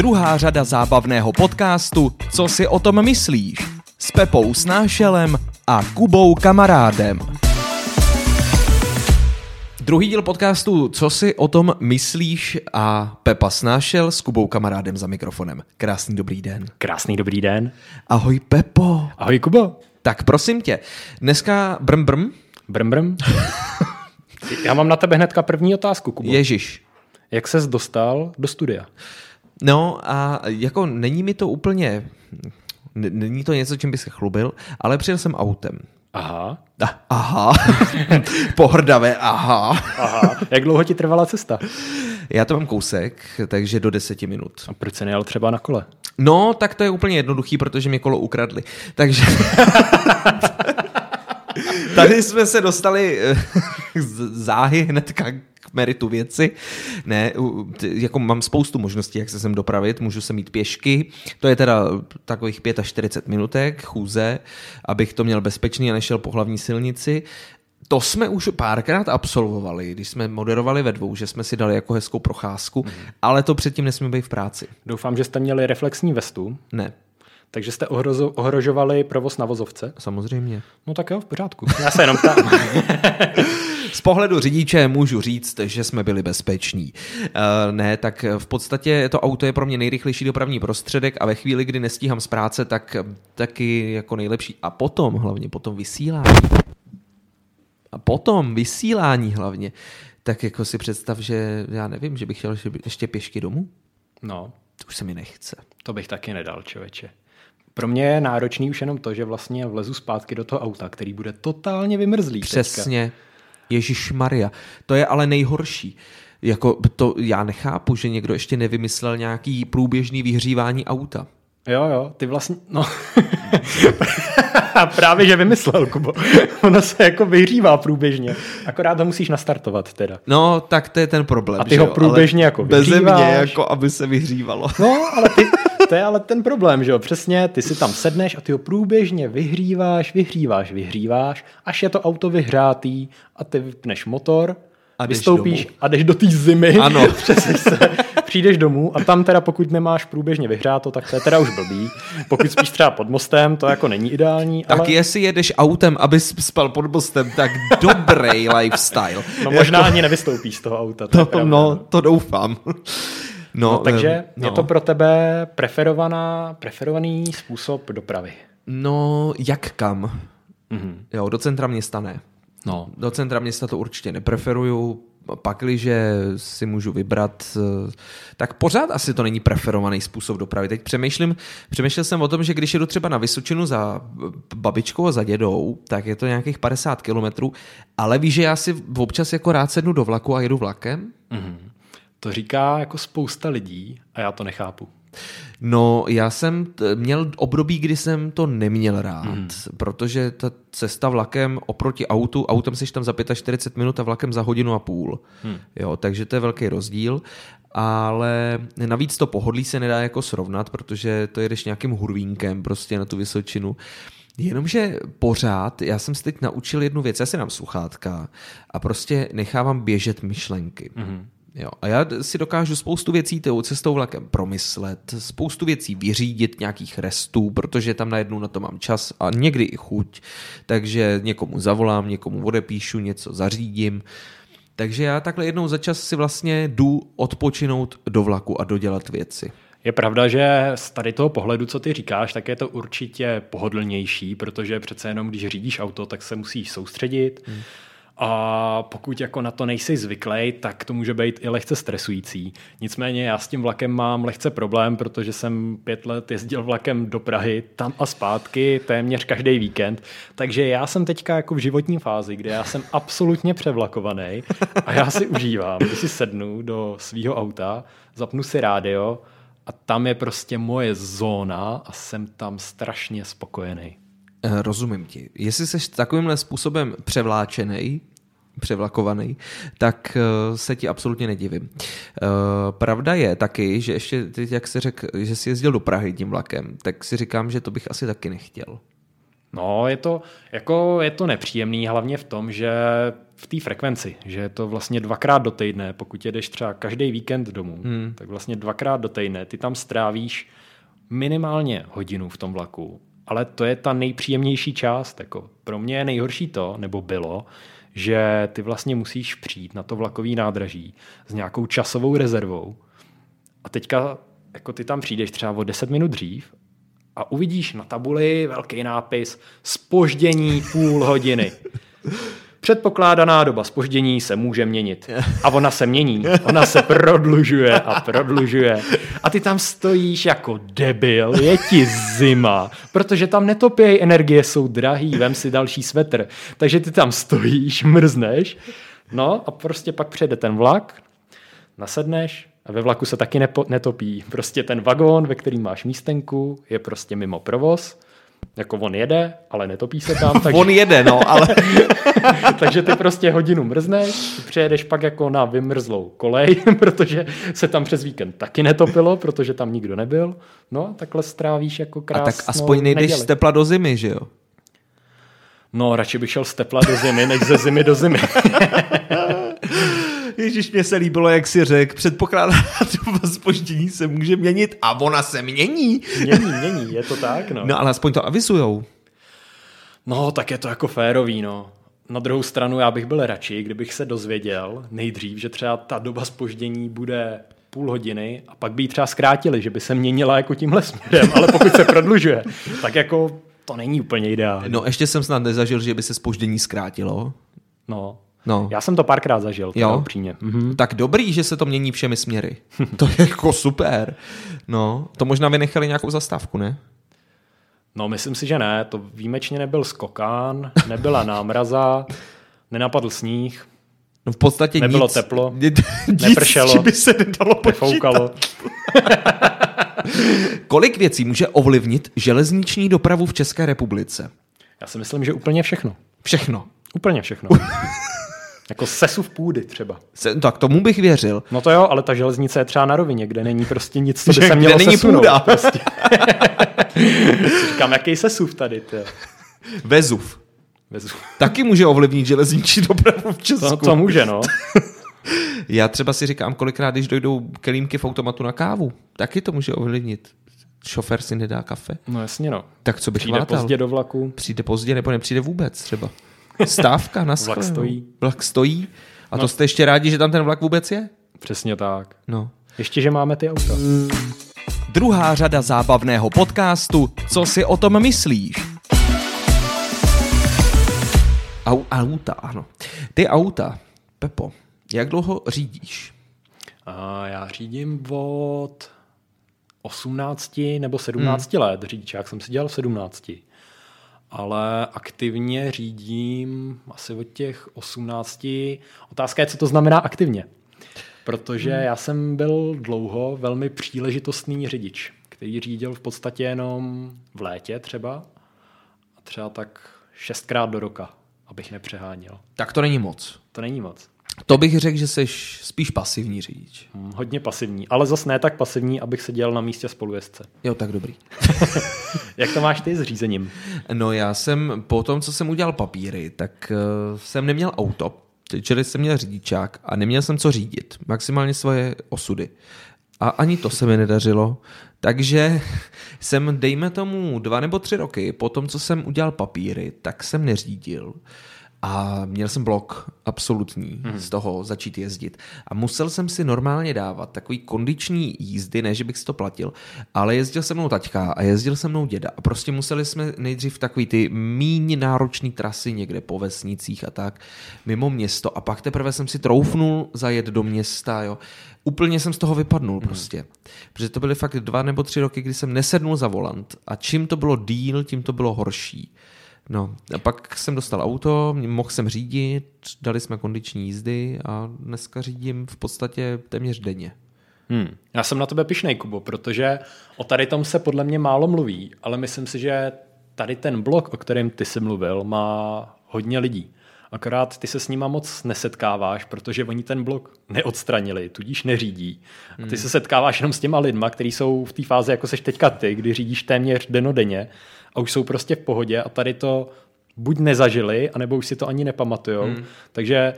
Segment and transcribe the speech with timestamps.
[0.00, 3.58] druhá řada zábavného podcastu Co si o tom myslíš?
[3.98, 5.36] S Pepou Snášelem
[5.66, 7.18] a Kubou Kamarádem.
[9.80, 15.06] Druhý díl podcastu Co si o tom myslíš a Pepa Snášel s Kubou Kamarádem za
[15.06, 15.62] mikrofonem.
[15.76, 16.66] Krásný dobrý den.
[16.78, 17.72] Krásný dobrý den.
[18.06, 19.08] Ahoj Pepo.
[19.18, 19.76] Ahoj Kubo.
[20.02, 20.78] Tak prosím tě,
[21.20, 22.32] dneska brm brm.
[22.68, 23.16] Brm brm.
[24.64, 26.32] Já mám na tebe hnedka první otázku, Kubo.
[26.32, 26.82] Ježíš.
[27.30, 28.86] Jak ses dostal do studia?
[29.62, 32.08] No a jako není mi to úplně,
[32.94, 35.78] není to něco, čím bych se chlubil, ale přijel jsem autem.
[36.12, 36.58] Aha.
[36.82, 37.52] Ah, Aha,
[38.56, 39.82] pohrdavé, aha.
[39.98, 40.36] Aha.
[40.50, 41.58] Jak dlouho ti trvala cesta?
[42.30, 44.52] Já to mám kousek, takže do deseti minut.
[44.68, 45.84] A proč jsi nejel třeba na kole?
[46.18, 48.62] No, tak to je úplně jednoduchý, protože mě kolo ukradli.
[48.94, 49.22] Takže...
[51.94, 53.34] Tady jsme se dostali eh,
[54.00, 56.50] z- záhy hnedka k meritu věci.
[57.06, 57.32] Ne,
[57.82, 60.00] jako mám spoustu možností, jak se sem dopravit.
[60.00, 61.06] Můžu se mít pěšky,
[61.40, 61.84] to je teda
[62.24, 64.38] takových 45 minutek chůze,
[64.84, 67.22] abych to měl bezpečný a nešel po hlavní silnici.
[67.88, 71.92] To jsme už párkrát absolvovali, když jsme moderovali ve dvou, že jsme si dali jako
[71.94, 72.84] hezkou procházku,
[73.22, 74.66] ale to předtím nesmí být v práci.
[74.86, 76.92] Doufám, že jste měli reflexní vestu, Ne,
[77.50, 79.92] takže jste ohrozo- ohrožovali provoz na vozovce.
[79.98, 80.62] samozřejmě.
[80.86, 81.66] No tak jo, v pořádku.
[81.82, 82.50] Já se jenom ptám.
[83.92, 86.92] Z pohledu řidiče můžu říct, že jsme byli bezpeční.
[87.22, 87.30] Uh,
[87.70, 91.64] ne, tak v podstatě to auto je pro mě nejrychlejší dopravní prostředek a ve chvíli,
[91.64, 92.96] kdy nestíhám z práce, tak
[93.34, 94.54] taky jako nejlepší.
[94.62, 96.34] A potom, hlavně potom vysílání.
[97.92, 99.72] A potom vysílání hlavně.
[100.22, 103.68] Tak jako si představ, že já nevím, že bych chtěl ještě pěšky domů.
[104.22, 105.56] No, To už se mi nechce.
[105.82, 107.10] to bych taky nedal, člověče.
[107.80, 111.12] Pro mě je náročný už jenom to, že vlastně vlezu zpátky do toho auta, který
[111.12, 112.40] bude totálně vymrzlý.
[112.40, 113.12] Přesně.
[113.70, 114.52] Ježíš Maria.
[114.86, 115.96] To je ale nejhorší.
[116.42, 121.26] Jako to já nechápu, že někdo ještě nevymyslel nějaký průběžný vyhřívání auta.
[121.68, 122.86] Jo, jo, ty vlastně, no.
[124.96, 126.12] Právě, že vymyslel, Kubo.
[126.62, 128.36] ono se jako vyhřívá průběžně.
[128.66, 130.18] Akorát ho musíš nastartovat teda.
[130.26, 131.60] No, tak to je ten problém.
[131.60, 131.94] A ty že ho jo?
[131.94, 133.50] průběžně ale jako Beze mě, vyhříváš.
[133.50, 134.68] jako aby se vyhřívalo.
[134.78, 135.42] No, ale ty,
[135.90, 138.58] to je ale ten problém, že jo, přesně, ty si tam sedneš a ty ho
[138.58, 144.56] průběžně vyhříváš, vyhříváš, vyhříváš, až je to auto vyhrátý a ty vypneš motor,
[144.98, 145.76] A vystoupíš domů.
[145.80, 147.06] a jdeš do té zimy, Ano.
[147.16, 147.78] přesně se,
[148.24, 151.88] přijdeš domů a tam teda pokud nemáš průběžně vyhráto, tak to je teda už blbý.
[152.28, 156.20] Pokud spíš třeba pod mostem, to jako není ideální, Tak ale jestli jedeš autem, aby
[156.20, 159.22] spal pod mostem, tak dobrý lifestyle.
[159.44, 161.06] no, možná ani nevystoupíš z toho auta.
[161.06, 162.56] To, To, pravda, no, to doufám.
[163.54, 164.46] No, No, takže no.
[164.46, 168.32] je to pro tebe preferovaná, preferovaný způsob dopravy.
[168.66, 170.20] No, jak kam?
[170.70, 171.04] Mhm.
[171.12, 172.20] Jo, do centra města ne.
[172.66, 175.02] No, Do centra města to určitě nepreferuju,
[175.42, 177.56] pakliže si můžu vybrat,
[177.88, 177.92] eh,
[178.36, 180.68] tak pořád asi to není preferovaný způsob dopravy.
[180.68, 181.36] Teď přemýšlím,
[181.70, 184.00] přemýšlel jsem o tom, že když jedu třeba na Vysočinu za
[184.54, 187.52] babičkou a za dědou, tak je to nějakých 50 kilometrů,
[187.98, 191.12] ale víš, že já si občas jako rád sednu do vlaku a jedu vlakem?
[191.30, 191.69] Mhm.
[192.20, 194.88] To říká jako spousta lidí a já to nechápu.
[195.60, 199.48] No, já jsem t- měl období, kdy jsem to neměl rád, mm.
[199.76, 204.42] protože ta cesta vlakem oproti autu, autem jsi tam za 45 minut a vlakem za
[204.42, 205.20] hodinu a půl.
[205.44, 205.56] Mm.
[205.76, 207.22] Jo, takže to je velký rozdíl,
[207.72, 213.04] ale navíc to pohodlí se nedá jako srovnat, protože to jedeš nějakým hurvínkem prostě na
[213.04, 213.76] tu Vysočinu.
[214.38, 218.28] Jenomže pořád, já jsem se teď naučil jednu věc, já si dám sluchátka
[218.70, 220.90] a prostě nechávám běžet myšlenky.
[220.96, 221.26] Mm.
[221.54, 226.98] Jo, a já si dokážu spoustu věcí tou cestou vlakem promyslet, spoustu věcí vyřídit, nějakých
[226.98, 230.20] restů, protože tam najednou na to mám čas a někdy i chuť.
[230.66, 234.02] Takže někomu zavolám, někomu odepíšu, něco zařídím.
[234.76, 239.52] Takže já takhle jednou za čas si vlastně jdu odpočinout do vlaku a dodělat věci.
[239.84, 244.34] Je pravda, že z tady toho pohledu, co ty říkáš, tak je to určitě pohodlnější,
[244.34, 247.40] protože přece jenom, když řídíš auto, tak se musíš soustředit.
[247.46, 247.60] Hmm.
[248.22, 252.52] A pokud jako na to nejsi zvyklý, tak to může být i lehce stresující.
[252.80, 257.20] Nicméně já s tím vlakem mám lehce problém, protože jsem pět let jezdil vlakem do
[257.20, 260.02] Prahy, tam a zpátky, téměř každý víkend.
[260.34, 264.42] Takže já jsem teďka jako v životní fázi, kde já jsem absolutně převlakovaný
[264.86, 267.84] a já si užívám, když si sednu do svého auta,
[268.14, 269.22] zapnu si rádio
[269.66, 273.96] a tam je prostě moje zóna a jsem tam strašně spokojený.
[274.42, 275.30] Eh, Rozumím ti.
[275.34, 278.00] Jestli jsi takovýmhle způsobem převláčený,
[278.60, 279.36] převlakovaný,
[279.78, 281.70] tak eh, se ti absolutně nedivím.
[281.78, 282.26] Eh,
[282.70, 286.30] Pravda je taky, že ještě teď, jak jsi řekl, že jsi jezdil do Prahy tím
[286.30, 288.80] vlakem, tak si říkám, že to bych asi taky nechtěl.
[289.52, 290.22] No, je to,
[290.52, 292.72] jako, je to nepříjemný, hlavně v tom, že
[293.36, 297.48] v té frekvenci, že je to vlastně dvakrát do týdne, pokud jedeš třeba každý víkend
[297.48, 298.12] domů, hmm.
[298.14, 300.48] tak vlastně dvakrát do týdne ty tam strávíš
[301.10, 305.20] minimálně hodinu v tom vlaku, ale to je ta nejpříjemnější část.
[305.20, 307.46] Jako pro mě je nejhorší to, nebo bylo,
[307.94, 310.94] že ty vlastně musíš přijít na to vlakový nádraží
[311.26, 312.76] s nějakou časovou rezervou
[313.64, 314.18] a teďka
[314.54, 316.54] jako ty tam přijdeš třeba o 10 minut dřív
[317.16, 321.52] a uvidíš na tabuli velký nápis spoždění půl hodiny.
[322.60, 325.10] Předpokládaná doba spoždění se může měnit.
[325.42, 326.24] A ona se mění.
[326.44, 328.82] Ona se prodlužuje a prodlužuje.
[329.22, 331.86] A ty tam stojíš jako debil, je ti
[332.16, 336.28] zima, protože tam netopějí energie, jsou drahý, vem si další svetr.
[336.56, 338.56] Takže ty tam stojíš, mrzneš,
[339.12, 341.02] no a prostě pak přijede ten vlak,
[341.78, 344.24] nasedneš, a ve vlaku se taky nepo, netopí.
[344.30, 347.98] Prostě ten vagón, ve kterým máš místenku, je prostě mimo provoz.
[348.56, 350.40] Jako on jede, ale netopí se tam.
[350.42, 350.60] Takže...
[350.60, 351.48] on jede, no, ale...
[352.58, 358.04] takže ty prostě hodinu mrzneš, přejedeš pak jako na vymrzlou kolej, protože se tam přes
[358.04, 360.36] víkend taky netopilo, protože tam nikdo nebyl.
[360.70, 364.20] No takhle strávíš jako krásnou A tak aspoň nejdeš z tepla do zimy, že jo?
[365.72, 368.18] No, radši bych šel z tepla do zimy, než ze zimy do zimy.
[370.40, 372.54] Ježíš, mě se líbilo, jak si řekl, předpokládá
[373.06, 376.00] doba spoždění se může měnit a ona se mění.
[376.20, 377.66] Mění, mění, je to tak, no.
[377.66, 378.84] No ale aspoň to avizujou.
[380.06, 381.72] No, tak je to jako férový, no.
[382.08, 386.24] Na druhou stranu já bych byl radši, kdybych se dozvěděl nejdřív, že třeba ta doba
[386.24, 387.40] spoždění bude
[387.70, 391.32] půl hodiny a pak by ji třeba zkrátili, že by se měnila jako tímhle směrem,
[391.34, 392.44] ale pokud se prodlužuje,
[392.82, 394.72] tak jako to není úplně ideální.
[394.72, 397.32] No ještě jsem snad nezažil, že by se spoždění zkrátilo.
[397.88, 398.68] No, No.
[398.72, 399.98] Já jsem to párkrát zažil, jo?
[399.98, 400.36] upřímně.
[400.40, 400.76] Mhm.
[400.76, 402.56] Tak dobrý, že se to mění všemi směry.
[402.96, 404.14] to je jako super.
[404.68, 406.78] No, to možná vynechali nějakou zastávku, ne?
[407.94, 408.84] No, myslím si, že ne.
[408.84, 412.06] To výjimečně nebyl skokán, nebyla námraza,
[412.70, 413.66] nenapadl sníh.
[414.26, 418.30] No v podstatě Nebylo nic, teplo, nic, nepršelo, by se nedalo nefoukalo.
[420.68, 424.30] Kolik věcí může ovlivnit železniční dopravu v České republice?
[424.80, 425.96] Já si myslím, že úplně všechno.
[426.22, 426.66] Všechno.
[426.94, 427.48] Úplně všechno.
[428.70, 430.00] Jako sesuv půdy třeba.
[430.14, 431.42] Se, tak tomu bych věřil.
[431.50, 434.32] No to jo, ale ta železnice je třeba na rovině, kde není prostě nic, co
[434.32, 435.18] by se mělo není sesunout.
[435.18, 435.38] Půda.
[435.38, 435.80] Prostě.
[437.72, 438.82] Říkám, jaký sesuv tady.
[438.90, 439.04] Tě.
[439.84, 440.40] Vezuv.
[440.90, 441.16] Vezuv.
[441.38, 443.68] Taky může ovlivnit železniční dopravu v Česku.
[443.68, 444.40] To, to může, no.
[445.68, 449.74] Já třeba si říkám, kolikrát, když dojdou kelímky v automatu na kávu, taky to může
[449.74, 450.28] ovlivnit.
[450.86, 451.98] Šofér si nedá kafe.
[452.08, 452.64] No jasně, no.
[452.82, 453.58] Tak co bych Přijde látal?
[453.58, 454.32] pozdě do vlaku.
[454.34, 456.10] Přijde pozdě nebo nepřijde vůbec třeba.
[456.64, 458.06] Stávka na Vlak stojí.
[458.20, 458.88] Vlak stojí.
[459.30, 459.40] A no.
[459.40, 461.08] to jste ještě rádi, že tam ten vlak vůbec je?
[461.38, 462.16] Přesně tak.
[462.28, 462.50] No.
[462.78, 463.74] Ještě, že máme ty auta.
[464.92, 468.56] Druhá řada zábavného podcastu Co si o tom myslíš?
[471.66, 472.64] Au, auta, ano.
[473.14, 473.78] Ty auta,
[474.18, 474.52] Pepo,
[474.94, 476.14] jak dlouho řídíš?
[476.86, 478.90] A já řídím od
[479.82, 481.62] 18 nebo 17 hmm.
[481.62, 481.82] let.
[481.82, 483.30] Řidičák jsem si dělal v 17
[484.30, 488.46] ale aktivně řídím asi od těch 18.
[489.12, 490.44] Otázka je, co to znamená aktivně.
[491.24, 491.82] Protože hmm.
[491.82, 498.26] já jsem byl dlouho velmi příležitostný řidič, který řídil v podstatě jenom v létě třeba
[499.16, 501.14] a třeba tak šestkrát do roka,
[501.46, 502.40] abych nepřeháněl.
[502.54, 503.40] Tak to není moc.
[503.52, 504.10] To není moc.
[504.46, 505.26] To bych řekl, že jsi
[505.62, 506.88] spíš pasivní řidič.
[506.94, 510.44] Hmm, hodně pasivní, ale zas ne tak pasivní, abych seděl na místě spolujezdce.
[510.64, 511.14] Jo, tak dobrý.
[512.36, 513.50] Jak to máš ty s řízením?
[513.92, 516.72] No já jsem, po tom, co jsem udělal papíry, tak
[517.12, 518.22] uh, jsem neměl auto,
[518.62, 520.94] čili jsem měl řidičák a neměl jsem co řídit.
[521.06, 522.48] Maximálně svoje osudy.
[523.20, 524.56] A ani to se mi nedařilo.
[525.00, 525.60] Takže
[526.20, 530.44] jsem, dejme tomu, dva nebo tři roky po tom, co jsem udělal papíry, tak jsem
[530.44, 531.14] neřídil.
[531.82, 534.18] A měl jsem blok absolutní hmm.
[534.18, 535.36] z toho začít jezdit.
[535.66, 539.72] A musel jsem si normálně dávat takový kondiční jízdy, ne, že bych si to platil,
[540.14, 542.30] ale jezdil se mnou taťka a jezdil se mnou děda.
[542.36, 547.40] A prostě museli jsme nejdřív takový ty míň náročné trasy někde po vesnicích a tak,
[547.86, 548.58] mimo město.
[548.58, 551.38] A pak teprve jsem si troufnul zajet do města, jo.
[551.84, 553.08] Úplně jsem z toho vypadnul hmm.
[553.08, 553.44] prostě.
[553.92, 556.76] Protože to byly fakt dva nebo tři roky, kdy jsem nesednul za volant.
[556.86, 559.12] A čím to bylo díl, tím to bylo horší.
[559.72, 562.64] No, a pak jsem dostal auto, mohl jsem řídit,
[563.02, 567.12] dali jsme kondiční jízdy a dneska řídím v podstatě téměř denně.
[567.68, 567.96] Hmm.
[568.14, 569.78] Já jsem na tebe pišnej, Kubo, protože
[570.16, 572.92] o tady tom se podle mě málo mluví, ale myslím si, že
[573.34, 576.70] tady ten blok, o kterém ty jsi mluvil, má hodně lidí.
[577.12, 582.22] Akorát ty se s nima moc nesetkáváš, protože oni ten blok neodstranili, tudíž neřídí.
[582.64, 585.40] A ty se setkáváš jenom s těma lidma, kteří jsou v té fázi, jako seš
[585.40, 587.48] teďka ty, kdy řídíš téměř denodenně
[587.94, 589.70] a už jsou prostě v pohodě a tady to
[590.16, 592.44] buď nezažili, anebo už si to ani nepamatujou.
[592.44, 592.64] Hmm.
[592.92, 593.34] Takže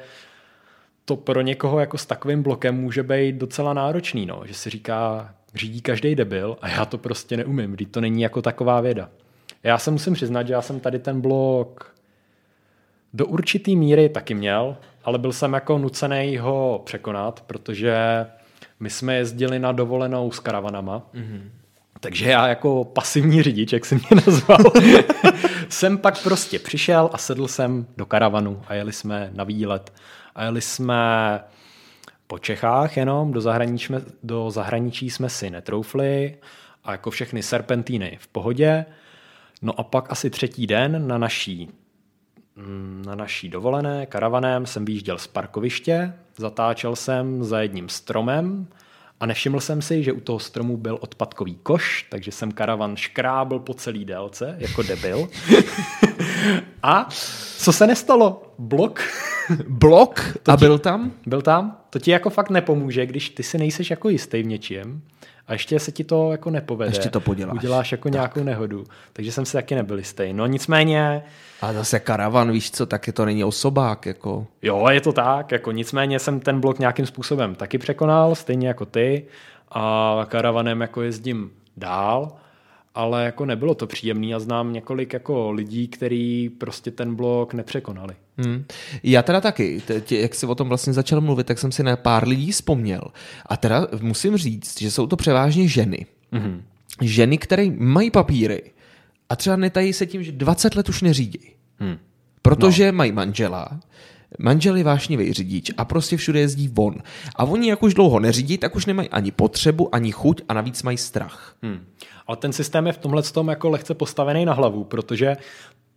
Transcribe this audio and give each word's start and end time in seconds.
to 1.04 1.16
pro 1.16 1.40
někoho 1.40 1.80
jako 1.80 1.98
s 1.98 2.06
takovým 2.06 2.42
blokem 2.42 2.74
může 2.74 3.02
být 3.02 3.36
docela 3.36 3.72
náročný, 3.72 4.26
no, 4.26 4.42
že 4.44 4.54
si 4.54 4.70
říká, 4.70 5.34
řídí 5.54 5.80
každý 5.80 6.14
debil 6.14 6.56
a 6.60 6.68
já 6.68 6.84
to 6.84 6.98
prostě 6.98 7.36
neumím, 7.36 7.72
když 7.72 7.88
to 7.90 8.00
není 8.00 8.22
jako 8.22 8.42
taková 8.42 8.80
věda. 8.80 9.10
Já 9.62 9.78
se 9.78 9.90
musím 9.90 10.14
přiznat, 10.14 10.46
že 10.46 10.52
já 10.52 10.62
jsem 10.62 10.80
tady 10.80 10.98
ten 10.98 11.20
blok 11.20 11.94
do 13.14 13.26
určitý 13.26 13.76
míry 13.76 14.08
taky 14.08 14.34
měl, 14.34 14.76
ale 15.04 15.18
byl 15.18 15.32
jsem 15.32 15.52
jako 15.52 15.78
nucený 15.78 16.38
ho 16.38 16.82
překonat, 16.84 17.44
protože 17.46 17.96
my 18.80 18.90
jsme 18.90 19.16
jezdili 19.16 19.58
na 19.58 19.72
dovolenou 19.72 20.30
s 20.30 20.38
karavanama, 20.38 21.02
mm-hmm. 21.14 21.42
takže 22.00 22.30
já 22.30 22.48
jako 22.48 22.84
pasivní 22.84 23.42
řidič, 23.42 23.72
jak 23.72 23.84
jsem 23.84 23.98
mě 24.10 24.22
nazval, 24.26 24.58
jsem 25.68 25.98
pak 25.98 26.22
prostě 26.22 26.58
přišel 26.58 27.10
a 27.12 27.18
sedl 27.18 27.48
jsem 27.48 27.86
do 27.96 28.06
karavanu 28.06 28.62
a 28.66 28.74
jeli 28.74 28.92
jsme 28.92 29.30
na 29.34 29.44
výlet. 29.44 29.92
A 30.34 30.44
jeli 30.44 30.60
jsme 30.60 31.40
po 32.26 32.38
Čechách 32.38 32.96
jenom, 32.96 33.32
do 33.32 33.40
zahraničí, 33.40 33.86
jsme, 33.86 34.02
do 34.22 34.50
zahraničí 34.50 35.10
jsme 35.10 35.28
si 35.28 35.50
netroufli 35.50 36.36
a 36.84 36.92
jako 36.92 37.10
všechny 37.10 37.42
serpentíny 37.42 38.18
v 38.20 38.28
pohodě. 38.28 38.84
No 39.62 39.80
a 39.80 39.82
pak 39.82 40.12
asi 40.12 40.30
třetí 40.30 40.66
den 40.66 41.08
na 41.08 41.18
naší, 41.18 41.70
na 43.06 43.14
naší 43.14 43.48
dovolené 43.48 44.06
karavanem 44.06 44.66
jsem 44.66 44.84
vyjížděl 44.84 45.18
z 45.18 45.26
parkoviště, 45.26 46.12
zatáčel 46.36 46.96
jsem 46.96 47.44
za 47.44 47.60
jedním 47.60 47.88
stromem 47.88 48.66
a 49.20 49.26
nevšiml 49.26 49.60
jsem 49.60 49.82
si, 49.82 50.02
že 50.02 50.12
u 50.12 50.20
toho 50.20 50.38
stromu 50.38 50.76
byl 50.76 50.98
odpadkový 51.00 51.54
koš, 51.62 52.06
takže 52.10 52.32
jsem 52.32 52.52
karavan 52.52 52.96
škrábl 52.96 53.58
po 53.58 53.74
celý 53.74 54.04
délce, 54.04 54.56
jako 54.58 54.82
debil. 54.82 55.28
a 56.82 57.08
co 57.56 57.72
se 57.72 57.86
nestalo? 57.86 58.54
Blok. 58.58 59.00
Blok? 59.68 60.20
a 60.48 60.56
byl 60.56 60.78
tam? 60.78 61.12
Byl 61.26 61.42
tam. 61.42 61.78
To 61.90 61.98
ti 61.98 62.10
jako 62.10 62.30
fakt 62.30 62.50
nepomůže, 62.50 63.06
když 63.06 63.30
ty 63.30 63.42
si 63.42 63.58
nejseš 63.58 63.90
jako 63.90 64.08
jistý 64.08 64.42
v 64.42 64.46
něčím 64.46 65.02
a 65.46 65.52
ještě 65.52 65.80
se 65.80 65.92
ti 65.92 66.04
to 66.04 66.32
jako 66.32 66.50
nepovede. 66.50 66.90
Ještě 66.90 67.10
to 67.10 67.20
poděláš. 67.20 67.54
Uděláš 67.54 67.92
jako 67.92 68.08
tak. 68.08 68.12
nějakou 68.12 68.42
nehodu. 68.42 68.84
Takže 69.12 69.32
jsem 69.32 69.44
si 69.44 69.52
taky 69.52 69.74
nebyl 69.74 69.98
jistý. 69.98 70.32
No 70.32 70.46
nicméně... 70.46 71.22
A 71.60 71.72
zase 71.72 72.00
karavan, 72.00 72.52
víš 72.52 72.70
co, 72.70 72.86
taky 72.86 73.12
to 73.12 73.24
není 73.24 73.44
osobák. 73.44 74.06
Jako. 74.06 74.46
Jo, 74.62 74.88
je 74.90 75.00
to 75.00 75.12
tak. 75.12 75.52
Jako 75.52 75.72
nicméně 75.72 76.18
jsem 76.18 76.40
ten 76.40 76.60
blok 76.60 76.78
nějakým 76.78 77.06
způsobem 77.06 77.54
taky 77.54 77.78
překonal, 77.78 78.34
stejně 78.34 78.68
jako 78.68 78.86
ty. 78.86 79.24
A 79.70 80.26
karavanem 80.28 80.80
jako 80.80 81.02
jezdím 81.02 81.50
dál 81.76 82.32
ale 82.94 83.24
jako 83.24 83.44
nebylo 83.44 83.74
to 83.74 83.86
příjemný 83.86 84.34
a 84.34 84.38
znám 84.38 84.72
několik 84.72 85.12
jako 85.12 85.50
lidí, 85.50 85.88
kteří 85.88 86.48
prostě 86.48 86.90
ten 86.90 87.14
blok 87.14 87.54
nepřekonali. 87.54 88.14
Hmm. 88.38 88.64
Já 89.02 89.22
teda 89.22 89.40
taky, 89.40 89.82
teď, 89.86 90.12
jak 90.12 90.34
jsi 90.34 90.46
o 90.46 90.54
tom 90.54 90.68
vlastně 90.68 90.92
začal 90.92 91.20
mluvit, 91.20 91.46
tak 91.46 91.58
jsem 91.58 91.72
si 91.72 91.82
na 91.82 91.96
pár 91.96 92.28
lidí 92.28 92.52
vzpomněl. 92.52 93.02
A 93.46 93.56
teda 93.56 93.86
musím 94.00 94.36
říct, 94.36 94.80
že 94.80 94.90
jsou 94.90 95.06
to 95.06 95.16
převážně 95.16 95.68
ženy. 95.68 96.06
Hmm. 96.32 96.62
Ženy, 97.00 97.38
které 97.38 97.70
mají 97.70 98.10
papíry 98.10 98.62
a 99.28 99.36
třeba 99.36 99.56
netají 99.56 99.92
se 99.92 100.06
tím, 100.06 100.22
že 100.22 100.32
20 100.32 100.74
let 100.74 100.88
už 100.88 101.02
neřídí. 101.02 101.52
Hmm. 101.78 101.98
Protože 102.42 102.92
no. 102.92 102.96
mají 102.96 103.12
manžela, 103.12 103.80
Manžel 104.38 104.76
je 104.76 104.84
vášnivý 104.84 105.32
řidič 105.32 105.70
a 105.76 105.84
prostě 105.84 106.16
všude 106.16 106.40
jezdí 106.40 106.68
von. 106.68 106.94
A 107.36 107.44
oni, 107.44 107.68
jak 107.68 107.82
už 107.82 107.94
dlouho 107.94 108.20
neřídí, 108.20 108.58
tak 108.58 108.76
už 108.76 108.86
nemají 108.86 109.08
ani 109.08 109.30
potřebu, 109.30 109.94
ani 109.94 110.12
chuť 110.12 110.42
a 110.48 110.54
navíc 110.54 110.82
mají 110.82 110.98
strach. 110.98 111.56
Hmm. 111.62 111.86
Ale 112.26 112.36
ten 112.36 112.52
systém 112.52 112.86
je 112.86 112.92
v 112.92 112.98
tomhle 112.98 113.22
tom 113.22 113.48
jako 113.48 113.70
lehce 113.70 113.94
postavený 113.94 114.44
na 114.44 114.52
hlavu, 114.52 114.84
protože 114.84 115.36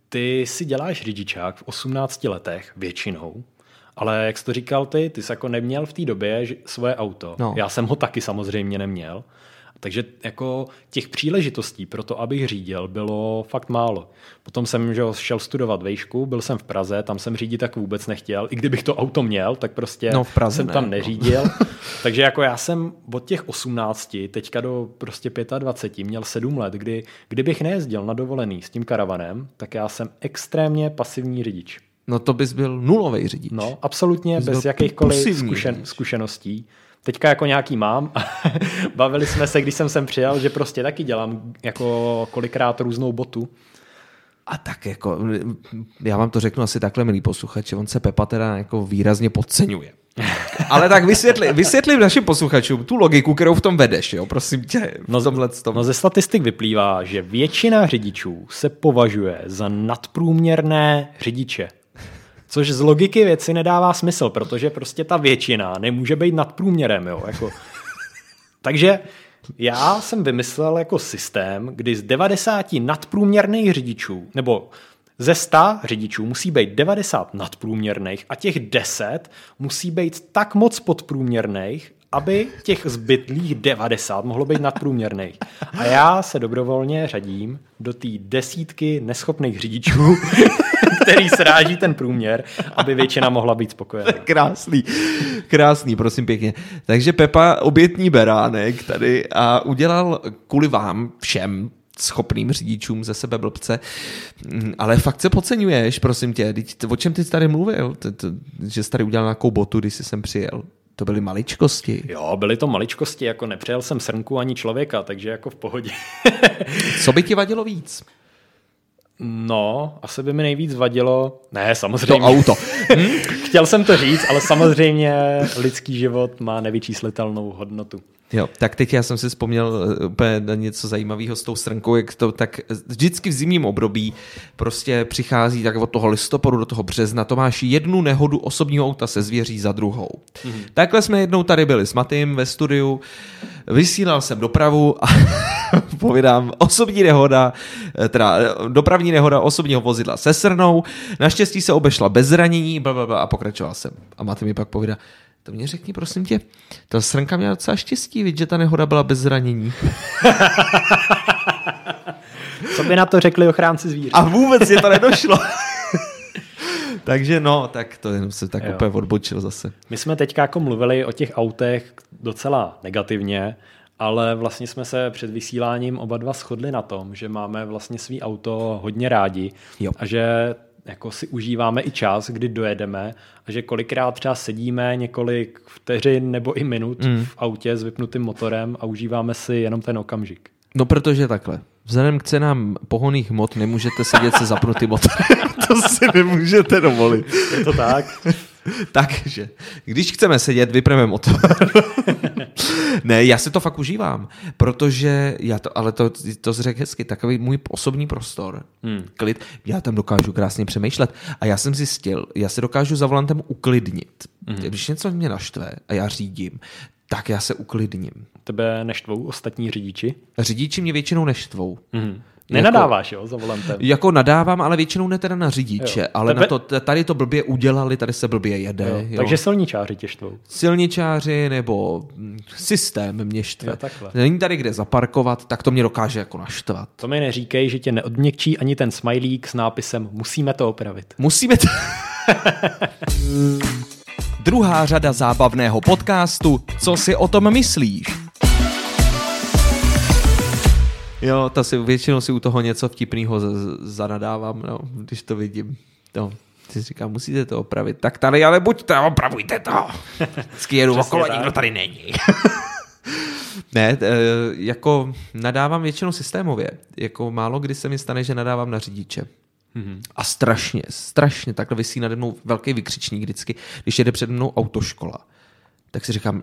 ty 0.08 0.44
si 0.46 0.64
děláš 0.64 1.02
řidičák 1.02 1.56
v 1.56 1.62
18 1.66 2.24
letech 2.24 2.72
většinou, 2.76 3.44
ale 3.96 4.26
jak 4.26 4.38
jsi 4.38 4.44
to 4.44 4.52
říkal 4.52 4.86
ty, 4.86 5.10
ty 5.10 5.22
jsi 5.22 5.32
jako 5.32 5.48
neměl 5.48 5.86
v 5.86 5.92
té 5.92 6.04
době 6.04 6.46
svoje 6.66 6.96
auto. 6.96 7.36
No. 7.38 7.54
Já 7.56 7.68
jsem 7.68 7.86
ho 7.86 7.96
taky 7.96 8.20
samozřejmě 8.20 8.78
neměl. 8.78 9.24
Takže 9.80 10.04
jako 10.24 10.64
těch 10.90 11.08
příležitostí 11.08 11.86
pro 11.86 12.02
to, 12.02 12.20
abych 12.20 12.48
řídil, 12.48 12.88
bylo 12.88 13.46
fakt 13.48 13.68
málo. 13.68 14.10
Potom 14.42 14.66
jsem 14.66 14.94
že 14.94 15.02
šel 15.12 15.38
studovat 15.38 15.82
vejšku, 15.82 16.26
byl 16.26 16.42
jsem 16.42 16.58
v 16.58 16.62
Praze, 16.62 17.02
tam 17.02 17.18
jsem 17.18 17.36
řídit 17.36 17.58
tak 17.58 17.76
vůbec 17.76 18.06
nechtěl. 18.06 18.48
I 18.50 18.56
kdybych 18.56 18.82
to 18.82 18.96
auto 18.96 19.22
měl, 19.22 19.56
tak 19.56 19.72
prostě 19.72 20.10
no, 20.10 20.24
v 20.24 20.34
Praze 20.34 20.56
jsem 20.56 20.66
ne, 20.66 20.72
tam 20.72 20.84
no. 20.84 20.90
neřídil. 20.90 21.44
No. 21.44 21.66
Takže 22.02 22.22
jako 22.22 22.42
já 22.42 22.56
jsem 22.56 22.92
od 23.12 23.24
těch 23.24 23.48
18 23.48 24.16
teďka 24.30 24.60
do 24.60 24.88
prostě 24.98 25.30
25 25.58 26.04
měl 26.04 26.24
7 26.24 26.58
let, 26.58 26.72
kdy 26.72 27.02
kdybych 27.28 27.62
nejezdil 27.62 28.04
na 28.04 28.14
dovolený 28.14 28.62
s 28.62 28.70
tím 28.70 28.84
karavanem, 28.84 29.48
tak 29.56 29.74
já 29.74 29.88
jsem 29.88 30.08
extrémně 30.20 30.90
pasivní 30.90 31.44
řidič. 31.44 31.78
No 32.06 32.18
to 32.18 32.34
bys 32.34 32.52
byl 32.52 32.80
nulový 32.80 33.28
řidič. 33.28 33.52
No, 33.52 33.78
absolutně 33.82 34.40
bez 34.40 34.64
jakýchkoliv 34.64 35.36
zkušen, 35.36 35.80
zkušeností. 35.84 36.66
Teďka 37.06 37.28
jako 37.28 37.46
nějaký 37.46 37.76
mám. 37.76 38.12
Bavili 38.94 39.26
jsme 39.26 39.46
se, 39.46 39.62
když 39.62 39.74
jsem 39.74 39.88
sem 39.88 40.06
přijel, 40.06 40.38
že 40.38 40.50
prostě 40.50 40.82
taky 40.82 41.04
dělám 41.04 41.52
jako 41.62 42.28
kolikrát 42.30 42.80
různou 42.80 43.12
botu. 43.12 43.48
A 44.46 44.58
tak 44.58 44.86
jako, 44.86 45.18
já 46.02 46.16
vám 46.16 46.30
to 46.30 46.40
řeknu 46.40 46.62
asi 46.62 46.80
takhle, 46.80 47.04
milý 47.04 47.20
posluchači, 47.20 47.76
on 47.76 47.86
se 47.86 48.00
Pepa 48.00 48.26
teda 48.26 48.56
jako 48.56 48.86
výrazně 48.86 49.30
podceňuje. 49.30 49.92
Ale 50.70 50.88
tak 50.88 51.04
vysvětli, 51.04 51.52
vysvětli 51.52 51.96
našim 51.96 52.24
posluchačům 52.24 52.84
tu 52.84 52.96
logiku, 52.96 53.34
kterou 53.34 53.54
v 53.54 53.60
tom 53.60 53.76
vedeš, 53.76 54.12
jo, 54.12 54.26
prosím 54.26 54.64
tě. 54.64 54.94
No, 55.08 55.22
tom. 55.62 55.74
no 55.74 55.84
ze 55.84 55.94
statistik 55.94 56.42
vyplývá, 56.42 57.04
že 57.04 57.22
většina 57.22 57.86
řidičů 57.86 58.46
se 58.50 58.68
považuje 58.68 59.42
za 59.46 59.68
nadprůměrné 59.68 61.08
řidiče. 61.20 61.68
Což 62.48 62.70
z 62.70 62.80
logiky 62.80 63.24
věci 63.24 63.54
nedává 63.54 63.92
smysl, 63.92 64.30
protože 64.30 64.70
prostě 64.70 65.04
ta 65.04 65.16
většina 65.16 65.74
nemůže 65.78 66.16
být 66.16 66.34
nad 66.34 66.52
průměrem. 66.52 67.06
Jo? 67.06 67.22
Jako... 67.26 67.50
Takže 68.62 68.98
já 69.58 70.00
jsem 70.00 70.24
vymyslel 70.24 70.78
jako 70.78 70.98
systém, 70.98 71.70
kdy 71.74 71.96
z 71.96 72.02
90 72.02 72.66
nadprůměrných 72.72 73.72
řidičů, 73.72 74.30
nebo 74.34 74.70
ze 75.18 75.34
100 75.34 75.58
řidičů 75.84 76.26
musí 76.26 76.50
být 76.50 76.70
90 76.70 77.34
nadprůměrných 77.34 78.26
a 78.28 78.34
těch 78.34 78.60
10 78.70 79.30
musí 79.58 79.90
být 79.90 80.28
tak 80.32 80.54
moc 80.54 80.80
podprůměrných, 80.80 81.95
aby 82.12 82.46
těch 82.62 82.80
zbytlých 82.84 83.54
90 83.54 84.24
mohlo 84.24 84.44
být 84.44 84.60
nadprůměrných. 84.60 85.36
A 85.78 85.84
já 85.84 86.22
se 86.22 86.38
dobrovolně 86.38 87.06
řadím 87.06 87.58
do 87.80 87.92
té 87.92 88.08
desítky 88.20 89.00
neschopných 89.04 89.60
řidičů, 89.60 90.16
který 91.02 91.28
sráží 91.28 91.76
ten 91.76 91.94
průměr, 91.94 92.44
aby 92.76 92.94
většina 92.94 93.30
mohla 93.30 93.54
být 93.54 93.70
spokojená. 93.70 94.12
Krásný, 94.12 94.84
krásný, 95.48 95.96
prosím 95.96 96.26
pěkně. 96.26 96.54
Takže 96.86 97.12
Pepa 97.12 97.56
obětní 97.62 98.10
beránek 98.10 98.82
tady 98.82 99.24
a 99.32 99.60
udělal 99.60 100.20
kvůli 100.48 100.68
vám 100.68 101.12
všem 101.20 101.70
schopným 101.98 102.52
řidičům 102.52 103.04
ze 103.04 103.14
sebe 103.14 103.38
blbce, 103.38 103.80
ale 104.78 104.96
fakt 104.96 105.20
se 105.20 105.30
podceňuješ, 105.30 105.98
prosím 105.98 106.32
tě, 106.32 106.54
o 106.88 106.96
čem 106.96 107.12
ty 107.12 107.24
jsi 107.24 107.30
tady 107.30 107.48
mluvil, 107.48 107.96
že 108.62 108.82
jsi 108.82 108.90
tady 108.90 109.04
udělal 109.04 109.26
nějakou 109.26 109.50
botu, 109.50 109.80
když 109.80 109.94
jsi 109.94 110.04
sem 110.04 110.22
přijel? 110.22 110.62
To 110.96 111.04
byly 111.04 111.20
maličkosti. 111.20 112.02
Jo, 112.08 112.36
byly 112.36 112.56
to 112.56 112.66
maličkosti, 112.66 113.24
jako 113.24 113.46
nepřijel 113.46 113.82
jsem 113.82 114.00
srnku 114.00 114.38
ani 114.38 114.54
člověka, 114.54 115.02
takže 115.02 115.30
jako 115.30 115.50
v 115.50 115.54
pohodě. 115.54 115.90
Co 117.04 117.12
by 117.12 117.22
ti 117.22 117.34
vadilo 117.34 117.64
víc? 117.64 118.04
No, 119.20 119.94
asi 120.02 120.22
by 120.22 120.32
mi 120.32 120.42
nejvíc 120.42 120.74
vadilo, 120.74 121.40
ne, 121.52 121.74
samozřejmě. 121.74 122.18
To 122.18 122.26
auto. 122.26 122.54
Hm? 122.96 123.08
Chtěl 123.44 123.66
jsem 123.66 123.84
to 123.84 123.96
říct, 123.96 124.24
ale 124.30 124.40
samozřejmě 124.40 125.40
lidský 125.56 125.98
život 125.98 126.40
má 126.40 126.60
nevyčíslitelnou 126.60 127.50
hodnotu. 127.50 128.00
Jo, 128.32 128.48
tak 128.58 128.74
teď 128.74 128.92
já 128.92 129.02
jsem 129.02 129.18
si 129.18 129.28
vzpomněl 129.28 129.96
eh, 130.00 130.06
úplně 130.06 130.40
na 130.40 130.54
něco 130.54 130.88
zajímavého 130.88 131.36
s 131.36 131.42
tou 131.42 131.56
strnkou, 131.56 131.96
jak 131.96 132.14
to 132.14 132.32
tak 132.32 132.60
vždycky 132.86 133.30
v 133.30 133.32
zimním 133.32 133.64
období 133.64 134.14
prostě 134.56 135.04
přichází 135.04 135.62
tak 135.62 135.76
od 135.76 135.90
toho 135.90 136.08
listopadu 136.08 136.56
do 136.56 136.66
toho 136.66 136.82
března, 136.82 137.24
to 137.24 137.36
máš 137.36 137.62
jednu 137.62 138.02
nehodu 138.02 138.38
osobního 138.38 138.86
auta 138.86 139.06
se 139.06 139.22
zvěří 139.22 139.60
za 139.60 139.72
druhou. 139.72 140.08
Mm-hmm. 140.34 140.64
Takhle 140.74 141.02
jsme 141.02 141.20
jednou 141.20 141.42
tady 141.42 141.66
byli 141.66 141.86
s 141.86 141.94
Matým 141.94 142.36
ve 142.36 142.46
studiu, 142.46 143.00
vysílal 143.66 144.20
jsem 144.20 144.40
dopravu 144.40 145.04
a 145.04 145.06
povídám, 145.96 146.52
osobní 146.58 147.02
nehoda, 147.02 147.52
eh, 148.04 148.08
teda 148.08 148.38
eh, 148.38 148.68
dopravní 148.68 149.12
nehoda 149.12 149.40
osobního 149.40 149.80
vozidla 149.80 150.16
se 150.16 150.34
srnou, 150.34 150.82
naštěstí 151.20 151.60
se 151.60 151.72
obešla 151.72 152.08
bez 152.08 152.26
zranění 152.26 152.80
blablabla, 152.80 153.20
a 153.20 153.26
pokračoval 153.26 153.74
jsem. 153.74 153.90
A 154.18 154.24
Matý 154.24 154.44
mi 154.44 154.54
pak 154.54 154.68
povídá, 154.68 154.98
to 155.42 155.52
mě 155.52 155.66
řekni, 155.66 155.92
prosím 155.92 156.24
tě, 156.24 156.40
ta 156.88 157.00
srnka 157.00 157.36
měla 157.36 157.52
docela 157.52 157.76
štěstí, 157.76 158.22
viď, 158.22 158.38
že 158.38 158.46
ta 158.46 158.56
nehoda 158.56 158.86
byla 158.86 159.02
bez 159.02 159.18
zranění. 159.18 159.72
Co 162.76 162.84
by 162.84 162.96
na 162.96 163.06
to 163.06 163.20
řekli 163.20 163.48
ochránci 163.48 163.88
zvířat? 163.88 164.10
A 164.14 164.24
vůbec 164.24 164.70
je 164.70 164.80
to 164.80 164.88
nedošlo. 164.88 165.38
Takže 167.04 167.40
no, 167.40 167.68
tak 167.68 167.96
to 167.98 168.12
jenom 168.12 168.30
se 168.30 168.48
tak 168.48 168.64
jo. 168.64 168.72
úplně 168.74 168.90
odbočil 168.90 169.40
zase. 169.40 169.72
My 169.90 169.96
jsme 169.96 170.16
teďka 170.16 170.42
jako 170.42 170.60
mluvili 170.60 171.04
o 171.04 171.12
těch 171.12 171.32
autech 171.34 171.92
docela 172.20 172.78
negativně, 172.82 173.56
ale 173.98 174.34
vlastně 174.34 174.66
jsme 174.66 174.84
se 174.84 175.10
před 175.10 175.30
vysíláním 175.30 175.98
oba 175.98 176.16
dva 176.16 176.32
shodli 176.32 176.72
na 176.72 176.82
tom, 176.82 177.14
že 177.14 177.28
máme 177.28 177.64
vlastně 177.64 177.98
svý 177.98 178.22
auto 178.22 178.80
hodně 178.82 179.08
rádi 179.08 179.52
jo. 179.80 179.92
a 179.96 180.06
že 180.06 180.54
jako 180.84 181.10
si 181.10 181.28
užíváme 181.28 181.82
i 181.82 181.90
čas, 181.90 182.30
kdy 182.30 182.48
dojedeme 182.48 183.14
a 183.46 183.52
že 183.52 183.62
kolikrát 183.62 184.14
třeba 184.14 184.34
sedíme 184.34 184.96
několik 184.96 185.60
vteřin 185.66 186.30
nebo 186.30 186.52
i 186.52 186.64
minut 186.64 187.04
mm. 187.04 187.24
v 187.24 187.34
autě 187.38 187.76
s 187.76 187.82
vypnutým 187.82 188.22
motorem 188.22 188.76
a 188.80 188.86
užíváme 188.86 189.34
si 189.34 189.54
jenom 189.54 189.82
ten 189.82 189.98
okamžik. 189.98 190.50
No 190.74 190.84
protože 190.84 191.28
takhle. 191.28 191.60
Vzhledem 191.84 192.18
k 192.18 192.22
cenám 192.22 192.76
pohoných 192.88 193.30
mod 193.30 193.56
nemůžete 193.56 194.04
sedět 194.04 194.34
se 194.34 194.46
zapnutým 194.46 194.90
motorem. 194.90 195.48
to 195.68 195.88
si 195.88 196.04
nemůžete 196.14 196.80
dovolit. 196.80 197.26
Je 197.58 197.64
to 197.64 197.72
tak. 197.72 198.04
Takže, 198.92 199.48
když 199.84 200.12
chceme 200.12 200.38
sedět, 200.38 200.70
vypneme 200.70 201.06
motor. 201.06 201.40
ne, 203.04 203.24
já 203.24 203.38
si 203.38 203.50
to 203.50 203.60
fakt 203.60 203.78
užívám, 203.78 204.28
protože 204.56 205.36
já 205.40 205.58
to, 205.58 205.78
ale 205.78 205.92
to, 205.92 206.10
to 206.40 206.52
řekl 206.52 206.80
hezky, 206.80 207.04
takový 207.04 207.38
můj 207.38 207.58
osobní 207.68 208.06
prostor, 208.06 208.64
hmm. 208.82 209.04
klid, 209.16 209.44
já 209.66 209.80
tam 209.80 209.94
dokážu 209.94 210.32
krásně 210.32 210.64
přemýšlet 210.64 211.14
a 211.40 211.46
já 211.46 211.56
jsem 211.56 211.74
zjistil, 211.74 212.26
já 212.34 212.48
se 212.48 212.60
dokážu 212.60 212.96
za 212.96 213.06
volantem 213.06 213.42
uklidnit. 213.48 214.24
Hmm. 214.48 214.56
Když 214.56 214.88
něco 214.88 215.10
mě 215.10 215.28
naštve 215.28 215.72
a 215.88 215.94
já 215.94 216.08
řídím, 216.08 216.60
tak 217.08 217.28
já 217.28 217.40
se 217.40 217.54
uklidním. 217.54 218.26
Tebe 218.44 218.84
neštvou 218.84 219.24
ostatní 219.24 219.70
řidiči? 219.70 220.14
Řidiči 220.38 220.80
mě 220.80 220.92
většinou 220.92 221.24
neštvou. 221.24 221.78
Hmm. 221.92 222.22
Nenadáváš, 222.50 223.12
jo, 223.12 223.26
za 223.26 223.36
volantem. 223.36 223.76
Jako 223.80 224.10
nadávám, 224.10 224.60
ale 224.60 224.76
většinou 224.76 225.08
ne 225.08 225.18
teda 225.18 225.36
na 225.36 225.50
řidiče, 225.50 226.00
jo. 226.00 226.06
ale 226.14 226.34
Tebe... 226.34 226.40
na 226.40 226.46
to, 226.46 226.80
tady 226.80 227.04
to 227.04 227.14
blbě 227.14 227.42
udělali, 227.42 227.96
tady 227.96 228.12
se 228.12 228.28
blbě 228.28 228.58
jede. 228.58 228.88
Jo. 228.88 229.06
Jo. 229.08 229.16
Takže 229.16 229.36
silničáři 229.36 229.96
tě 229.96 230.08
štvou. 230.08 230.32
Silničáři 230.48 231.48
nebo 231.48 232.04
systém 232.56 233.24
mě 233.24 233.42
štve. 233.42 233.70
Jo, 233.70 233.76
takhle. 233.76 234.10
Není 234.14 234.38
tady 234.38 234.56
kde 234.56 234.72
zaparkovat, 234.72 235.44
tak 235.44 235.62
to 235.62 235.70
mě 235.70 235.82
dokáže 235.82 236.18
jako 236.18 236.38
naštvat. 236.38 236.88
To 236.96 237.08
mi 237.08 237.20
neříkej, 237.20 237.68
že 237.68 237.78
tě 237.78 237.92
neodměkčí 237.92 238.58
ani 238.58 238.76
ten 238.76 238.90
smajlík 238.90 239.46
s 239.46 239.54
nápisem 239.54 240.08
musíme 240.12 240.54
to 240.54 240.68
opravit. 240.68 241.14
Musíme 241.18 241.56
to... 241.56 241.66
Druhá 244.44 244.86
řada 244.86 245.12
zábavného 245.12 245.80
podcastu 245.80 246.60
Co 246.80 246.96
si 246.96 247.16
o 247.16 247.28
tom 247.28 247.52
myslíš? 247.52 248.25
Jo, 251.26 251.50
to 251.54 251.64
si 251.64 251.78
většinou 251.78 252.20
si 252.20 252.32
u 252.32 252.40
toho 252.40 252.60
něco 252.60 252.88
vtipného 252.88 253.40
zanadávám, 253.80 254.62
no, 254.62 254.78
když 254.92 255.22
to 255.22 255.36
vidím. 255.36 255.76
No, 256.16 256.32
si 256.70 256.82
říkám, 256.82 257.12
musíte 257.12 257.44
to 257.44 257.58
opravit. 257.58 257.98
Tak 258.00 258.18
tady 258.18 258.44
ale 258.44 258.60
buďte, 258.60 258.98
opravujte 258.98 259.58
to. 259.58 259.86
Vždycky 260.36 260.76
jedu 260.76 261.00
okolo, 261.00 261.32
nikdo 261.32 261.52
tady 261.52 261.70
není. 261.70 262.12
ne, 263.74 263.98
e, 264.00 264.16
jako 264.52 265.14
nadávám 265.34 265.82
většinou 265.82 266.12
systémově. 266.12 266.70
Jako 266.96 267.30
málo 267.30 267.58
kdy 267.58 267.74
se 267.74 267.88
mi 267.88 267.98
stane, 267.98 268.24
že 268.24 268.34
nadávám 268.34 268.70
na 268.70 268.78
řidiče. 268.78 269.22
Mm-hmm. 269.76 270.00
A 270.16 270.24
strašně, 270.24 270.82
strašně 270.90 271.54
takhle 271.54 271.76
vysí 271.76 272.00
nade 272.00 272.16
mnou 272.16 272.36
velký 272.44 272.72
vykřičník 272.72 273.22
vždycky, 273.22 273.54
když 273.82 273.98
jede 273.98 274.12
před 274.12 274.30
mnou 274.30 274.52
autoškola. 274.56 275.18
Tak 275.90 276.04
si 276.04 276.12
říkám, 276.12 276.42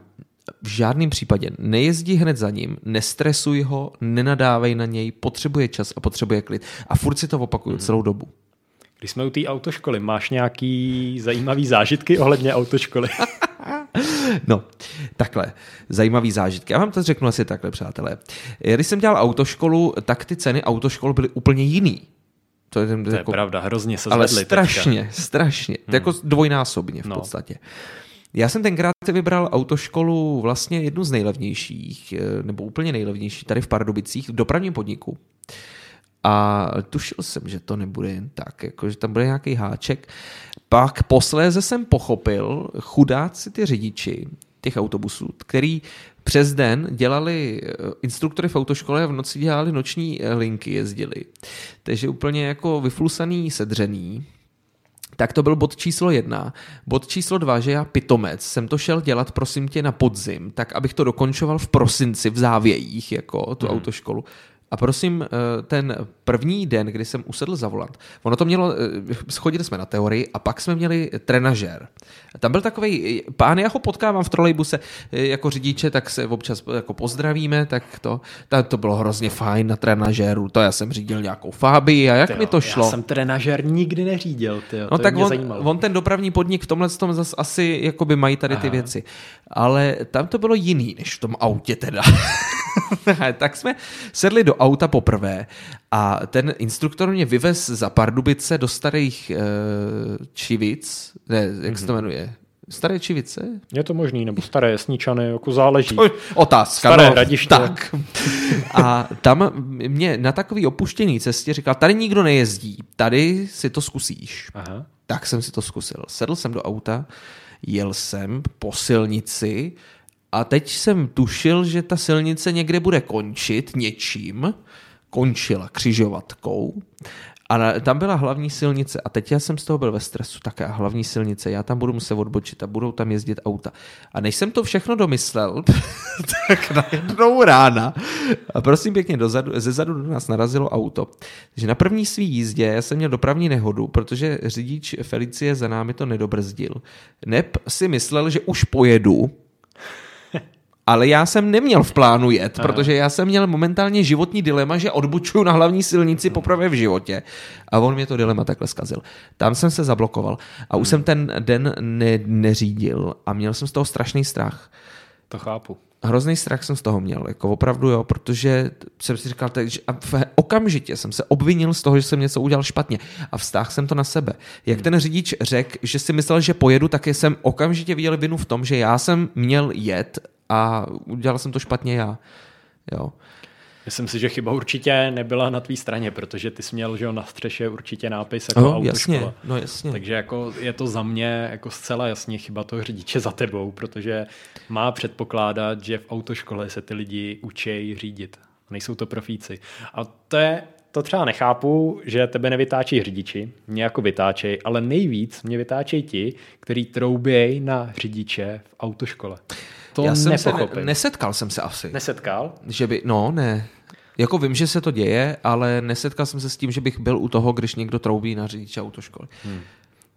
v 0.61 0.67
žádném 0.67 1.09
případě 1.09 1.49
nejezdí 1.59 2.15
hned 2.15 2.37
za 2.37 2.49
ním, 2.49 2.77
nestresuj 2.83 3.61
ho, 3.61 3.93
nenadávej 4.01 4.75
na 4.75 4.85
něj, 4.85 5.11
potřebuje 5.11 5.67
čas 5.67 5.93
a 5.95 5.99
potřebuje 5.99 6.41
klid. 6.41 6.63
A 6.87 6.95
furt 6.95 7.19
si 7.19 7.27
to 7.27 7.39
opakuju 7.39 7.75
hmm. 7.75 7.85
celou 7.85 8.01
dobu. 8.01 8.27
Když 8.99 9.11
jsme 9.11 9.25
u 9.25 9.29
té 9.29 9.47
autoškoly, 9.47 9.99
máš 9.99 10.29
nějaký 10.29 11.19
zajímavý 11.19 11.67
zážitky 11.67 12.17
ohledně 12.17 12.53
autoškoly? 12.53 13.09
no, 14.47 14.63
takhle, 15.17 15.53
zajímavý 15.89 16.31
zážitky. 16.31 16.73
Já 16.73 16.79
vám 16.79 16.91
to 16.91 17.03
řeknu 17.03 17.27
asi 17.27 17.45
takhle, 17.45 17.71
přátelé. 17.71 18.17
Když 18.59 18.87
jsem 18.87 18.99
dělal 18.99 19.17
autoškolu, 19.17 19.93
tak 20.05 20.25
ty 20.25 20.35
ceny 20.35 20.63
autoškol 20.63 21.13
byly 21.13 21.29
úplně 21.29 21.63
jiný. 21.63 22.01
To 22.69 22.79
je, 22.79 22.87
to 22.87 23.09
jako, 23.09 23.31
je 23.31 23.33
pravda, 23.33 23.59
hrozně 23.59 23.97
se 23.97 24.09
zvedly 24.09 24.19
Ale 24.19 24.27
strašně, 24.27 25.01
teďka. 25.01 25.21
strašně. 25.21 25.77
Hmm. 25.79 25.91
To 25.91 25.95
jako 25.95 26.13
dvojnásobně 26.23 27.03
v 27.03 27.05
no. 27.05 27.15
podstatě. 27.15 27.55
Já 28.33 28.49
jsem 28.49 28.63
tenkrát 28.63 28.93
vybral 29.11 29.49
autoškolu 29.51 30.41
vlastně 30.41 30.81
jednu 30.81 31.03
z 31.03 31.11
nejlevnějších, 31.11 32.13
eh, 32.13 32.43
nebo 32.43 32.63
úplně 32.63 32.91
nejlevnější, 32.91 33.45
tady 33.45 33.61
v 33.61 33.67
Pardubicích, 33.67 34.29
v 34.29 34.35
dopravním 34.35 34.73
podniku. 34.73 35.17
A 36.23 36.67
tušil 36.89 37.17
jsem, 37.21 37.43
že 37.45 37.59
to 37.59 37.75
nebude 37.75 38.11
jen 38.11 38.29
tak, 38.33 38.63
jako, 38.63 38.89
že 38.89 38.97
tam 38.97 39.13
bude 39.13 39.25
nějaký 39.25 39.55
háček. 39.55 40.07
Pak 40.69 41.03
posléze 41.03 41.61
jsem 41.61 41.85
pochopil, 41.85 42.69
chudáci 42.79 43.51
ty 43.51 43.65
řidiči 43.65 44.27
těch 44.61 44.77
autobusů, 44.77 45.29
který 45.37 45.81
přes 46.23 46.53
den 46.53 46.87
dělali 46.91 47.61
eh, 47.63 47.73
instruktory 48.01 48.47
v 48.47 48.55
autoškole 48.55 49.03
a 49.03 49.07
v 49.07 49.11
noci 49.11 49.39
dělali 49.39 49.71
noční 49.71 50.21
eh, 50.21 50.33
linky, 50.33 50.73
jezdili. 50.73 51.25
Takže 51.83 52.09
úplně 52.09 52.45
jako 52.45 52.81
vyflusaný, 52.81 53.51
sedřený. 53.51 54.25
Tak 55.15 55.33
to 55.33 55.43
byl 55.43 55.55
bod 55.55 55.75
číslo 55.75 56.11
jedna. 56.11 56.53
Bod 56.87 57.07
číslo 57.07 57.37
dva, 57.37 57.59
že 57.59 57.71
já 57.71 57.85
pitomec 57.85 58.41
jsem 58.41 58.67
to 58.67 58.77
šel 58.77 59.01
dělat, 59.01 59.31
prosím 59.31 59.67
tě, 59.67 59.81
na 59.81 59.91
podzim, 59.91 60.51
tak 60.51 60.73
abych 60.73 60.93
to 60.93 61.03
dokončoval 61.03 61.57
v 61.57 61.67
prosinci 61.67 62.29
v 62.29 62.37
závějích, 62.37 63.11
jako 63.11 63.55
tu 63.55 63.67
hmm. 63.67 63.75
autoškolu. 63.75 64.23
A 64.73 64.77
prosím, 64.77 65.25
eh, 65.25 65.61
ten 65.61 65.95
první 66.23 66.65
den, 66.65 66.87
kdy 66.87 67.05
jsem 67.05 67.23
usedl 67.27 67.55
za 67.55 67.67
volant, 67.67 67.97
ono 68.23 68.35
to 68.35 68.45
mělo, 68.45 68.73
eh, 68.73 69.13
schodili 69.29 69.63
jsme 69.63 69.77
na 69.77 69.85
teorii 69.85 70.27
a 70.33 70.39
pak 70.39 70.61
jsme 70.61 70.75
měli 70.75 71.09
trenažér. 71.25 71.87
Tam 72.39 72.51
byl 72.51 72.61
takový 72.61 73.21
pán, 73.37 73.59
já 73.59 73.69
ho 73.69 73.79
potkávám 73.79 74.23
v 74.23 74.29
trolejbuse 74.29 74.79
eh, 75.11 75.25
jako 75.27 75.49
řidiče, 75.49 75.91
tak 75.91 76.09
se 76.09 76.27
občas 76.27 76.63
jako 76.75 76.93
pozdravíme, 76.93 77.65
tak 77.65 77.83
to, 78.01 78.21
to 78.67 78.77
bylo 78.77 78.95
hrozně 78.95 79.29
fajn 79.29 79.67
na 79.67 79.75
trenažéru, 79.75 80.49
to 80.49 80.59
já 80.59 80.71
jsem 80.71 80.93
řídil 80.93 81.21
nějakou 81.21 81.51
Fábii 81.51 82.09
a 82.09 82.15
jak 82.15 82.27
tyjo, 82.27 82.39
mi 82.39 82.45
to 82.45 82.61
šlo. 82.61 82.85
Já 82.85 82.89
jsem 82.89 83.03
trenažér 83.03 83.65
nikdy 83.65 84.03
neřídil, 84.05 84.63
tyjo, 84.69 84.87
no 84.91 84.97
to 84.97 85.03
tak 85.03 85.17
on, 85.17 85.53
on, 85.63 85.77
ten 85.77 85.93
dopravní 85.93 86.31
podnik 86.31 86.63
v 86.63 86.67
tomhle 86.67 86.89
tom 86.89 87.13
zase 87.13 87.35
asi 87.37 87.79
jakoby 87.83 88.15
mají 88.15 88.37
tady 88.37 88.55
ty 88.55 88.67
Aha. 88.67 88.71
věci. 88.71 89.03
Ale 89.47 89.95
tam 90.11 90.27
to 90.27 90.37
bylo 90.37 90.55
jiný, 90.55 90.95
než 90.99 91.15
v 91.15 91.19
tom 91.19 91.35
autě 91.39 91.75
teda. 91.75 92.01
tak 93.37 93.55
jsme 93.55 93.75
sedli 94.13 94.43
do 94.43 94.55
auta 94.55 94.87
poprvé 94.87 95.47
a 95.91 96.27
ten 96.27 96.53
instruktor 96.57 97.09
mě 97.09 97.25
vyvez 97.25 97.69
za 97.69 97.89
Pardubice 97.89 98.57
do 98.57 98.67
starých 98.67 99.31
uh, 99.35 100.25
Čivic, 100.33 101.11
ne, 101.29 101.49
jak 101.61 101.77
se 101.77 101.85
to 101.85 101.93
mhm. 101.93 102.01
jmenuje? 102.01 102.33
Staré 102.69 102.99
Čivice? 102.99 103.47
Je 103.73 103.83
to 103.83 103.93
možný, 103.93 104.25
nebo 104.25 104.41
staré 104.41 104.71
Jesničany, 104.71 105.25
jako 105.25 105.51
záleží. 105.51 105.97
Otázka. 106.35 106.89
Staré 106.89 107.05
no, 107.05 107.11
hradiště. 107.11 107.47
Tak. 107.47 107.95
A 108.73 109.09
tam 109.21 109.51
mě 109.87 110.17
na 110.17 110.31
takový 110.31 110.65
opuštěný 110.65 111.19
cestě 111.19 111.53
říkal, 111.53 111.75
tady 111.75 111.93
nikdo 111.93 112.23
nejezdí, 112.23 112.77
tady 112.95 113.47
si 113.51 113.69
to 113.69 113.81
zkusíš. 113.81 114.47
Aha. 114.53 114.85
Tak 115.05 115.25
jsem 115.25 115.41
si 115.41 115.51
to 115.51 115.61
zkusil. 115.61 116.03
Sedl 116.07 116.35
jsem 116.35 116.51
do 116.51 116.63
auta, 116.63 117.05
jel 117.67 117.93
jsem 117.93 118.43
po 118.59 118.71
silnici 118.71 119.71
a 120.33 120.43
teď 120.43 120.69
jsem 120.69 121.07
tušil, 121.07 121.65
že 121.65 121.81
ta 121.81 121.97
silnice 121.97 122.51
někde 122.51 122.79
bude 122.79 123.01
končit 123.01 123.71
něčím, 123.75 124.53
končila 125.09 125.69
křižovatkou 125.69 126.81
a 127.49 127.79
tam 127.79 127.99
byla 127.99 128.15
hlavní 128.15 128.49
silnice 128.49 129.01
a 129.01 129.09
teď 129.09 129.31
já 129.31 129.39
jsem 129.39 129.57
z 129.57 129.65
toho 129.65 129.77
byl 129.77 129.91
ve 129.91 129.99
stresu, 129.99 130.39
taká 130.39 130.67
hlavní 130.67 131.03
silnice, 131.03 131.51
já 131.51 131.63
tam 131.63 131.79
budu 131.79 131.93
muset 131.93 132.13
odbočit 132.13 132.63
a 132.63 132.67
budou 132.67 132.91
tam 132.91 133.11
jezdit 133.11 133.39
auta. 133.45 133.71
A 134.13 134.21
než 134.21 134.35
jsem 134.35 134.51
to 134.51 134.63
všechno 134.63 134.95
domyslel, 134.95 135.63
tak 136.47 136.71
najednou 136.71 137.43
rána 137.43 137.93
a 138.53 138.61
prosím 138.61 138.93
pěkně, 138.93 139.17
dozadu, 139.17 139.51
ze 139.55 139.71
zadu 139.71 139.93
do 139.93 140.03
nás 140.03 140.27
narazilo 140.27 140.69
auto. 140.69 141.07
Takže 141.53 141.67
na 141.67 141.75
první 141.75 142.05
svý 142.05 142.29
jízdě 142.29 142.65
já 142.65 142.81
jsem 142.81 142.97
měl 142.97 143.09
dopravní 143.09 143.49
nehodu, 143.49 143.87
protože 143.87 144.39
řidič 144.43 144.95
Felicie 145.01 145.55
za 145.55 145.67
námi 145.67 145.93
to 145.93 146.05
nedobrzdil. 146.05 146.73
Neb 147.25 147.57
si 147.67 147.87
myslel, 147.87 148.29
že 148.29 148.39
už 148.39 148.63
pojedu, 148.63 149.31
ale 150.87 151.07
já 151.07 151.25
jsem 151.25 151.51
neměl 151.51 151.83
v 151.83 151.91
plánu 151.91 152.31
jet, 152.31 152.59
protože 152.61 152.93
já 152.93 153.09
jsem 153.09 153.27
měl 153.27 153.47
momentálně 153.47 154.03
životní 154.03 154.41
dilema, 154.41 154.77
že 154.77 154.91
odbučuju 154.91 155.43
na 155.43 155.51
hlavní 155.51 155.83
silnici 155.83 156.29
poprvé 156.29 156.69
v 156.69 156.73
životě. 156.73 157.23
A 157.67 157.79
on 157.79 157.93
mě 157.93 158.05
to 158.05 158.17
dilema 158.17 158.43
takhle 158.43 158.67
zkazil. 158.67 158.97
Tam 159.37 159.55
jsem 159.55 159.71
se 159.71 159.83
zablokoval 159.83 160.37
a 160.69 160.77
už 160.77 160.79
hmm. 160.79 160.89
jsem 160.89 161.03
ten 161.03 161.33
den 161.39 161.75
ne, 161.79 162.19
neřídil 162.25 163.15
a 163.25 163.33
měl 163.33 163.53
jsem 163.53 163.67
z 163.67 163.71
toho 163.71 163.85
strašný 163.85 164.25
strach. 164.25 164.71
To 165.29 165.39
chápu. 165.39 165.77
Hrozný 166.05 166.35
strach 166.35 166.63
jsem 166.63 166.75
z 166.75 166.81
toho 166.81 166.99
měl, 166.99 167.23
jako 167.27 167.49
opravdu 167.49 167.89
jo, 167.89 168.03
protože 168.03 168.71
jsem 169.01 169.17
si 169.17 169.29
říkal, 169.29 169.49
že 169.65 169.79
a 169.87 169.91
v 169.93 170.13
okamžitě 170.35 170.97
jsem 170.97 171.11
se 171.11 171.23
obvinil 171.23 171.73
z 171.73 171.81
toho, 171.81 171.97
že 171.97 172.03
jsem 172.03 172.19
něco 172.19 172.41
udělal 172.41 172.63
špatně 172.63 172.99
a 173.31 173.37
vztáhl 173.37 173.71
jsem 173.71 173.87
to 173.87 173.95
na 173.95 174.03
sebe. 174.03 174.33
Jak 174.65 174.77
hmm. 174.77 174.83
ten 174.83 174.99
řidič 174.99 175.35
řekl, 175.41 175.77
že 175.81 175.99
si 175.99 176.13
myslel, 176.13 176.41
že 176.41 176.53
pojedu, 176.53 176.87
tak 176.87 177.07
jsem 177.07 177.37
okamžitě 177.41 177.95
viděl 177.95 178.17
vinu 178.17 178.37
v 178.37 178.45
tom, 178.45 178.65
že 178.65 178.77
já 178.77 178.97
jsem 178.97 179.29
měl 179.35 179.71
jet 179.73 180.19
a 180.53 180.85
udělal 181.05 181.39
jsem 181.39 181.51
to 181.51 181.59
špatně 181.59 181.95
já. 181.95 182.17
Jo. 182.91 183.13
Myslím 183.85 184.07
si, 184.07 184.19
že 184.19 184.29
chyba 184.29 184.51
určitě 184.51 185.11
nebyla 185.11 185.49
na 185.49 185.59
tvý 185.59 185.77
straně, 185.77 186.11
protože 186.11 186.51
ty 186.51 186.63
jsi 186.63 186.75
měl 186.75 186.97
že 186.97 187.05
jo, 187.05 187.11
na 187.11 187.23
střeše 187.23 187.69
určitě 187.69 188.09
nápis 188.09 188.47
jako 188.49 188.59
No, 188.61 188.77
autoškola. 188.77 189.17
jasně, 189.17 189.33
no 189.43 189.57
jasně. 189.57 189.91
Takže 189.91 190.13
jako 190.13 190.53
je 190.59 190.73
to 190.73 190.87
za 190.87 191.03
mě 191.03 191.47
jako 191.51 191.69
zcela 191.71 192.07
jasně 192.07 192.37
chyba 192.37 192.63
toho 192.63 192.83
řidiče 192.83 193.19
za 193.19 193.31
tebou, 193.31 193.71
protože 193.71 194.25
má 194.69 194.91
předpokládat, 194.91 195.83
že 195.83 195.97
v 195.97 196.05
autoškole 196.11 196.69
se 196.69 196.81
ty 196.81 196.93
lidi 196.93 197.39
učí 197.41 197.95
řídit. 197.95 198.37
Nejsou 198.69 198.95
to 198.95 199.05
profíci. 199.05 199.59
A 199.93 200.03
to 200.05 200.37
je, 200.37 200.63
to 200.91 201.03
třeba 201.03 201.25
nechápu, 201.25 202.01
že 202.05 202.27
tebe 202.27 202.49
nevytáčí 202.49 203.03
řidiči, 203.03 203.51
mě 203.67 203.83
jako 203.83 204.01
vytáčej, 204.01 204.59
ale 204.65 204.81
nejvíc 204.81 205.43
mě 205.43 205.57
vytáčejí 205.57 206.03
ti, 206.03 206.33
který 206.59 206.85
troubějí 206.85 207.59
na 207.59 207.93
řidiče 208.01 208.61
v 208.65 208.75
autoškole. 208.79 209.37
To 209.93 210.03
Já 210.03 210.15
jsem 210.15 210.37
se 210.37 210.53
ne, 210.53 210.85
nesetkal 210.85 211.33
jsem 211.33 211.49
se 211.49 211.61
asi. 211.61 211.91
Nesetkal? 211.93 212.53
Že 212.67 212.87
by, 212.87 213.01
no 213.05 213.31
ne. 213.31 213.67
Jako 214.17 214.37
vím, 214.37 214.55
že 214.55 214.67
se 214.67 214.81
to 214.81 214.91
děje, 214.91 215.37
ale 215.43 215.81
nesetkal 215.81 216.25
jsem 216.25 216.39
se 216.39 216.49
s 216.49 216.57
tím, 216.57 216.71
že 216.71 216.81
bych 216.81 216.99
byl 216.99 217.17
u 217.17 217.27
toho, 217.29 217.53
když 217.53 217.75
někdo 217.75 217.99
troubí 217.99 218.35
na 218.35 218.47
řidiče 218.47 218.81
autoškoly. 218.81 219.27
Hmm. 219.43 219.61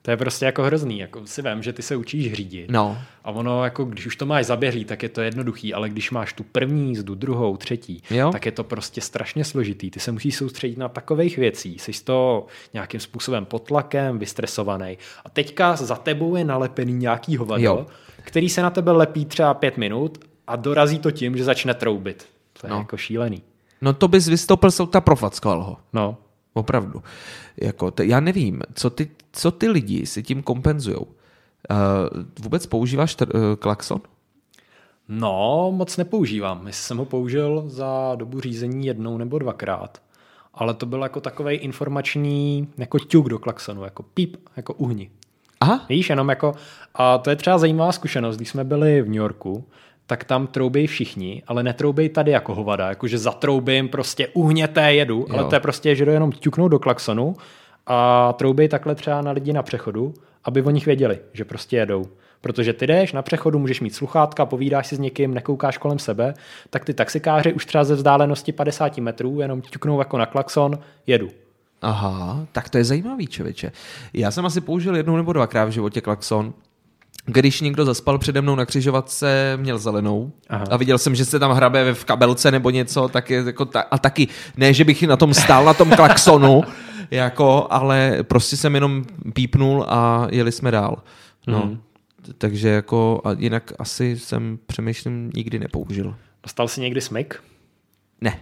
To 0.06 0.10
je 0.10 0.16
prostě 0.16 0.44
jako 0.44 0.62
hrozný. 0.62 0.98
Jako 0.98 1.26
si 1.26 1.42
vím, 1.42 1.62
že 1.62 1.72
ty 1.72 1.82
se 1.82 1.96
učíš 1.96 2.32
řídit. 2.32 2.70
No. 2.70 2.98
A 3.24 3.30
ono, 3.30 3.64
jako 3.64 3.84
když 3.84 4.06
už 4.06 4.16
to 4.16 4.26
máš 4.26 4.46
zaběhlý, 4.46 4.84
tak 4.84 5.02
je 5.02 5.08
to 5.08 5.20
jednoduchý, 5.20 5.74
ale 5.74 5.88
když 5.88 6.10
máš 6.10 6.32
tu 6.32 6.42
první 6.42 6.88
jízdu, 6.88 7.14
druhou, 7.14 7.56
třetí, 7.56 8.02
Jo. 8.10 8.30
tak 8.32 8.46
je 8.46 8.52
to 8.52 8.64
prostě 8.64 9.00
strašně 9.00 9.44
složitý. 9.44 9.90
Ty 9.90 10.00
se 10.00 10.12
musíš 10.12 10.36
soustředit 10.36 10.78
na 10.78 10.88
takových 10.88 11.38
věcí. 11.38 11.78
Jsi 11.78 12.04
toho 12.04 12.46
nějakým 12.72 13.00
způsobem 13.00 13.44
pod 13.44 13.58
tlakem, 13.58 14.18
vystresovaný. 14.18 14.98
A 15.24 15.30
teďka 15.30 15.76
za 15.76 15.96
tebou 15.96 16.36
je 16.36 16.44
nalepený 16.44 16.92
nějaký 16.92 17.36
hovado, 17.36 17.62
Jo. 17.64 17.86
Který 18.26 18.48
se 18.48 18.62
na 18.62 18.70
tebe 18.70 18.92
lepí 18.92 19.24
třeba 19.24 19.54
pět 19.54 19.76
minut 19.76 20.18
a 20.46 20.56
dorazí 20.56 20.98
to 20.98 21.10
tím, 21.10 21.36
že 21.36 21.44
začne 21.44 21.74
troubit. 21.74 22.26
To 22.60 22.66
je 22.66 22.70
No. 22.70 22.78
jako 22.78 22.96
šílený. 22.96 23.42
No 23.80 23.92
to 23.92 24.08
bys 24.08 24.28
vystoupil 24.28 24.70
z 24.70 24.80
auta, 24.80 25.00
profackoval 25.00 25.62
ho. 25.62 25.76
No. 25.92 26.16
Opravdu. 26.54 27.02
Jako, 27.56 27.90
te, 27.90 28.06
já 28.06 28.20
nevím, 28.20 28.62
co 28.74 28.90
ty, 28.90 29.10
co 29.32 29.50
ty 29.50 29.68
lidi 29.68 30.06
si 30.06 30.22
tím 30.22 30.42
kompenzujou. 30.42 31.02
Uh, 31.02 31.06
vůbec 32.42 32.66
používáš 32.66 33.16
tr- 33.16 33.36
uh, 33.36 33.56
klakson? 33.56 34.00
No, 35.08 35.72
moc 35.76 35.96
nepoužívám. 35.96 36.64
Myslím, 36.64 36.86
jsem 36.86 36.96
ho 36.98 37.04
použil 37.04 37.64
za 37.66 38.14
dobu 38.14 38.40
řízení 38.40 38.86
jednou 38.86 39.18
nebo 39.18 39.38
dvakrát. 39.38 40.02
Ale 40.54 40.74
to 40.74 40.86
byl 40.86 41.02
jako 41.02 41.20
takový 41.20 41.54
informační 41.56 42.68
jako 42.78 42.98
ťuk 42.98 43.28
do 43.28 43.38
klaxonu, 43.38 43.84
jako 43.84 44.02
píp, 44.02 44.36
jako 44.56 44.74
uhni. 44.74 45.10
Aha, 45.60 45.84
Víš, 45.88 46.10
jenom 46.10 46.28
jako, 46.28 46.54
a 46.94 47.18
to 47.18 47.30
je 47.30 47.36
třeba 47.36 47.58
zajímavá 47.58 47.92
zkušenost, 47.92 48.36
když 48.36 48.48
jsme 48.48 48.64
byli 48.64 49.02
v 49.02 49.06
New 49.06 49.16
Yorku, 49.16 49.64
tak 50.06 50.24
tam 50.24 50.46
troubej 50.46 50.86
všichni, 50.86 51.42
ale 51.46 51.62
netroubej 51.62 52.08
tady 52.08 52.30
jako 52.30 52.54
hovada, 52.54 52.88
jakože 52.88 53.18
zatroubím 53.18 53.88
prostě 53.88 54.28
uhněté 54.28 54.94
jedu, 54.94 55.18
jo. 55.18 55.26
ale 55.30 55.44
to 55.44 55.54
je 55.54 55.60
prostě, 55.60 55.94
že 55.94 56.04
jdu 56.04 56.12
jenom 56.12 56.32
ťuknout 56.32 56.70
do 56.70 56.78
klaxonu 56.78 57.36
a 57.86 58.32
troubej 58.38 58.68
takhle 58.68 58.94
třeba 58.94 59.22
na 59.22 59.30
lidi 59.30 59.52
na 59.52 59.62
přechodu, 59.62 60.14
aby 60.44 60.62
o 60.62 60.70
nich 60.70 60.86
věděli, 60.86 61.18
že 61.32 61.44
prostě 61.44 61.76
jedou. 61.76 62.04
Protože 62.40 62.72
ty 62.72 62.86
jdeš 62.86 63.12
na 63.12 63.22
přechodu, 63.22 63.58
můžeš 63.58 63.80
mít 63.80 63.94
sluchátka, 63.94 64.46
povídáš 64.46 64.86
si 64.86 64.96
s 64.96 64.98
někým, 64.98 65.34
nekoukáš 65.34 65.78
kolem 65.78 65.98
sebe, 65.98 66.34
tak 66.70 66.84
ty 66.84 66.94
taxikáři 66.94 67.52
už 67.52 67.66
třeba 67.66 67.84
ze 67.84 67.94
vzdálenosti 67.94 68.52
50 68.52 68.98
metrů 68.98 69.40
jenom 69.40 69.62
ťuknou 69.62 69.98
jako 69.98 70.18
na 70.18 70.26
klakson, 70.26 70.78
jedu. 71.06 71.28
Aha, 71.82 72.46
tak 72.52 72.68
to 72.70 72.78
je 72.78 72.84
zajímavý, 72.84 73.26
člověče. 73.26 73.72
Já 74.12 74.30
jsem 74.30 74.46
asi 74.46 74.60
použil 74.60 74.96
jednou 74.96 75.16
nebo 75.16 75.32
dvakrát 75.32 75.64
v 75.64 75.70
životě 75.70 76.00
klakson, 76.00 76.54
když 77.26 77.60
někdo 77.60 77.84
zaspal 77.84 78.18
přede 78.18 78.40
mnou 78.40 78.54
na 78.54 78.66
křižovatce, 78.66 79.52
měl 79.56 79.78
zelenou 79.78 80.32
Aha. 80.48 80.64
a 80.70 80.76
viděl 80.76 80.98
jsem, 80.98 81.14
že 81.14 81.24
se 81.24 81.38
tam 81.38 81.50
hrabe 81.52 81.94
v 81.94 82.04
kabelce 82.04 82.50
nebo 82.50 82.70
něco, 82.70 83.08
tak 83.08 83.30
je 83.30 83.42
jako 83.46 83.64
ta, 83.64 83.80
a 83.80 83.98
taky, 83.98 84.28
ne, 84.56 84.72
že 84.74 84.84
bych 84.84 85.02
na 85.02 85.16
tom 85.16 85.34
stál, 85.34 85.64
na 85.64 85.74
tom 85.74 85.90
klaxonu, 85.90 86.62
jako, 87.10 87.66
ale 87.70 88.18
prostě 88.22 88.56
jsem 88.56 88.74
jenom 88.74 89.04
pípnul 89.34 89.84
a 89.88 90.26
jeli 90.30 90.52
jsme 90.52 90.70
dál. 90.70 91.02
No, 91.46 91.58
Mhm. 91.66 91.80
takže 92.38 92.68
jako, 92.68 93.20
a 93.24 93.32
jinak 93.38 93.72
asi 93.78 94.18
jsem 94.18 94.58
přemýšlím 94.66 95.30
nikdy 95.34 95.58
nepoužil. 95.58 96.14
Dostal 96.42 96.68
jsi 96.68 96.80
někdy 96.80 97.00
smyk? 97.00 97.42
Ne, 98.20 98.40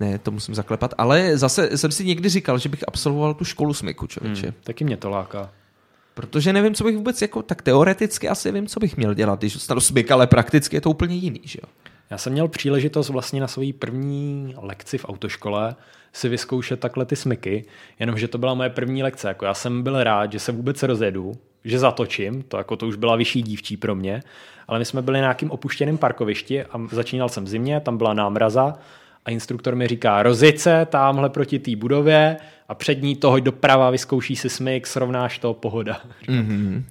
ne, 0.00 0.18
to 0.18 0.30
musím 0.30 0.54
zaklepat, 0.54 0.94
ale 0.98 1.38
zase 1.38 1.78
jsem 1.78 1.90
si 1.90 2.04
někdy 2.04 2.28
říkal, 2.28 2.58
že 2.58 2.68
bych 2.68 2.84
absolvoval 2.88 3.34
tu 3.34 3.44
školu 3.44 3.74
smyku, 3.74 4.06
člověče. 4.06 4.46
Hmm. 4.46 4.54
Taky 4.64 4.84
mě 4.84 4.96
to 4.96 5.10
láká. 5.10 5.50
Protože 6.14 6.52
nevím, 6.52 6.74
co 6.74 6.84
bych 6.84 6.96
vůbec 6.96 7.22
jako, 7.22 7.42
tak 7.42 7.62
teoreticky 7.62 8.28
asi 8.28 8.52
vím, 8.52 8.66
co 8.66 8.80
bych 8.80 8.96
měl 8.96 9.14
dělat, 9.14 9.38
když 9.38 9.54
dostanu 9.54 9.80
smyk, 9.80 10.10
ale 10.10 10.26
prakticky 10.26 10.76
je 10.76 10.80
to 10.80 10.90
úplně 10.90 11.16
jiný, 11.16 11.40
že 11.44 11.58
jo? 11.62 11.68
Já 12.10 12.18
jsem 12.18 12.32
měl 12.32 12.48
příležitost 12.48 13.08
vlastně 13.08 13.40
na 13.40 13.48
své 13.48 13.72
první 13.78 14.54
lekci 14.56 14.98
v 14.98 15.04
autoškole 15.08 15.76
si 16.12 16.28
vyzkoušet 16.28 16.80
takhle 16.80 17.04
ty 17.04 17.16
smyky, 17.16 17.64
jenomže 17.98 18.28
to 18.28 18.38
byla 18.38 18.54
moje 18.54 18.70
první 18.70 19.02
lekce. 19.02 19.28
Jako 19.28 19.44
já 19.44 19.54
jsem 19.54 19.82
byl 19.82 20.04
rád, 20.04 20.32
že 20.32 20.38
se 20.38 20.52
vůbec 20.52 20.82
rozjedu, 20.82 21.32
že 21.64 21.78
zatočím, 21.78 22.42
to, 22.42 22.56
jako 22.56 22.76
to 22.76 22.86
už 22.86 22.96
byla 22.96 23.16
vyšší 23.16 23.42
dívčí 23.42 23.76
pro 23.76 23.94
mě, 23.94 24.22
ale 24.68 24.78
my 24.78 24.84
jsme 24.84 25.02
byli 25.02 25.18
na 25.18 25.22
nějakým 25.22 25.50
opuštěném 25.50 25.98
parkovišti 25.98 26.64
a 26.64 26.80
začínal 26.90 27.28
jsem 27.28 27.44
v 27.44 27.48
zimě, 27.48 27.80
tam 27.80 27.98
byla 27.98 28.14
námraza 28.14 28.74
a 29.28 29.30
instruktor 29.30 29.74
mi 29.74 29.86
říká, 29.86 30.22
rozjeď 30.22 30.58
se 30.58 30.86
tamhle 30.90 31.30
proti 31.30 31.58
té 31.58 31.76
budově 31.76 32.36
a 32.68 32.74
před 32.74 33.02
ní 33.02 33.16
toho 33.16 33.40
doprava, 33.40 33.90
vyzkouší 33.90 34.36
si 34.36 34.48
smyk, 34.48 34.86
srovnáš 34.86 35.38
to, 35.38 35.54
pohoda. 35.54 36.00
Mm-hmm. 36.28 36.82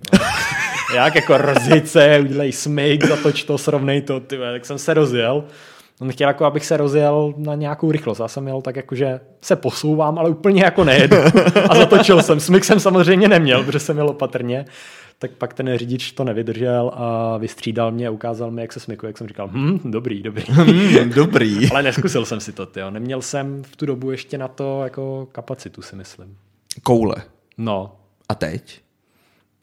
Jak 0.96 1.16
jako 1.16 1.38
rozjeď 1.38 1.88
se, 1.88 2.20
udělej 2.20 2.52
smyk, 2.52 3.06
zatoč 3.06 3.44
to, 3.44 3.58
srovnej 3.58 4.02
to, 4.02 4.20
ty, 4.20 4.38
tak 4.38 4.66
jsem 4.66 4.78
se 4.78 4.94
rozjel. 4.94 5.44
On 6.02 6.12
chtěl 6.12 6.28
jako, 6.28 6.46
abych 6.46 6.66
se 6.66 6.78
rozjel 6.78 7.34
na 7.38 7.56
nějakou 7.56 7.92
rychlost. 7.92 8.20
Já 8.20 8.28
jsem 8.28 8.48
jel 8.48 8.62
tak 8.62 8.76
jako, 8.76 8.96
že 8.96 9.20
se 9.42 9.56
posouvám, 9.56 10.20
ale 10.20 10.30
úplně 10.30 10.64
jako 10.64 10.84
nejedu. 10.84 11.18
A 11.70 11.76
zatočil 11.76 12.24
jsem. 12.24 12.40
Smyk 12.40 12.66
jsem 12.66 12.80
samozřejmě 12.80 13.28
neměl, 13.28 13.64
protože 13.64 13.80
jsem 13.80 13.98
jel 13.98 14.10
opatrně. 14.10 14.66
Tak 15.20 15.32
pak 15.32 15.54
ten 15.54 15.78
řidič 15.78 16.12
to 16.12 16.24
nevydržel 16.24 16.92
a 16.94 17.38
vystřídal 17.38 17.92
mě 17.92 18.08
a 18.08 18.12
ukázal 18.12 18.52
mi, 18.52 18.62
jak 18.62 18.74
se 18.74 18.80
smykuje. 18.80 19.10
Jak 19.10 19.18
jsem 19.18 19.28
říkal, 19.28 19.50
hm, 19.54 19.80
dobrý, 19.92 20.24
dobrý. 20.24 20.44
Mm, 20.66 21.10
dobrý. 21.16 21.70
ale 21.72 21.84
neskusil 21.84 22.26
jsem 22.26 22.40
si 22.40 22.54
to, 22.54 22.66
tyjo. 22.66 22.92
Neměl 22.92 23.22
jsem 23.22 23.64
v 23.64 23.76
tu 23.76 23.86
dobu 23.86 24.12
ještě 24.12 24.38
na 24.38 24.48
to 24.48 24.84
jako 24.84 25.28
kapacitu, 25.32 25.82
si 25.82 25.96
myslím. 25.96 26.38
Koule. 26.84 27.16
No, 27.58 27.96
A 28.30 28.36
teď? 28.36 28.82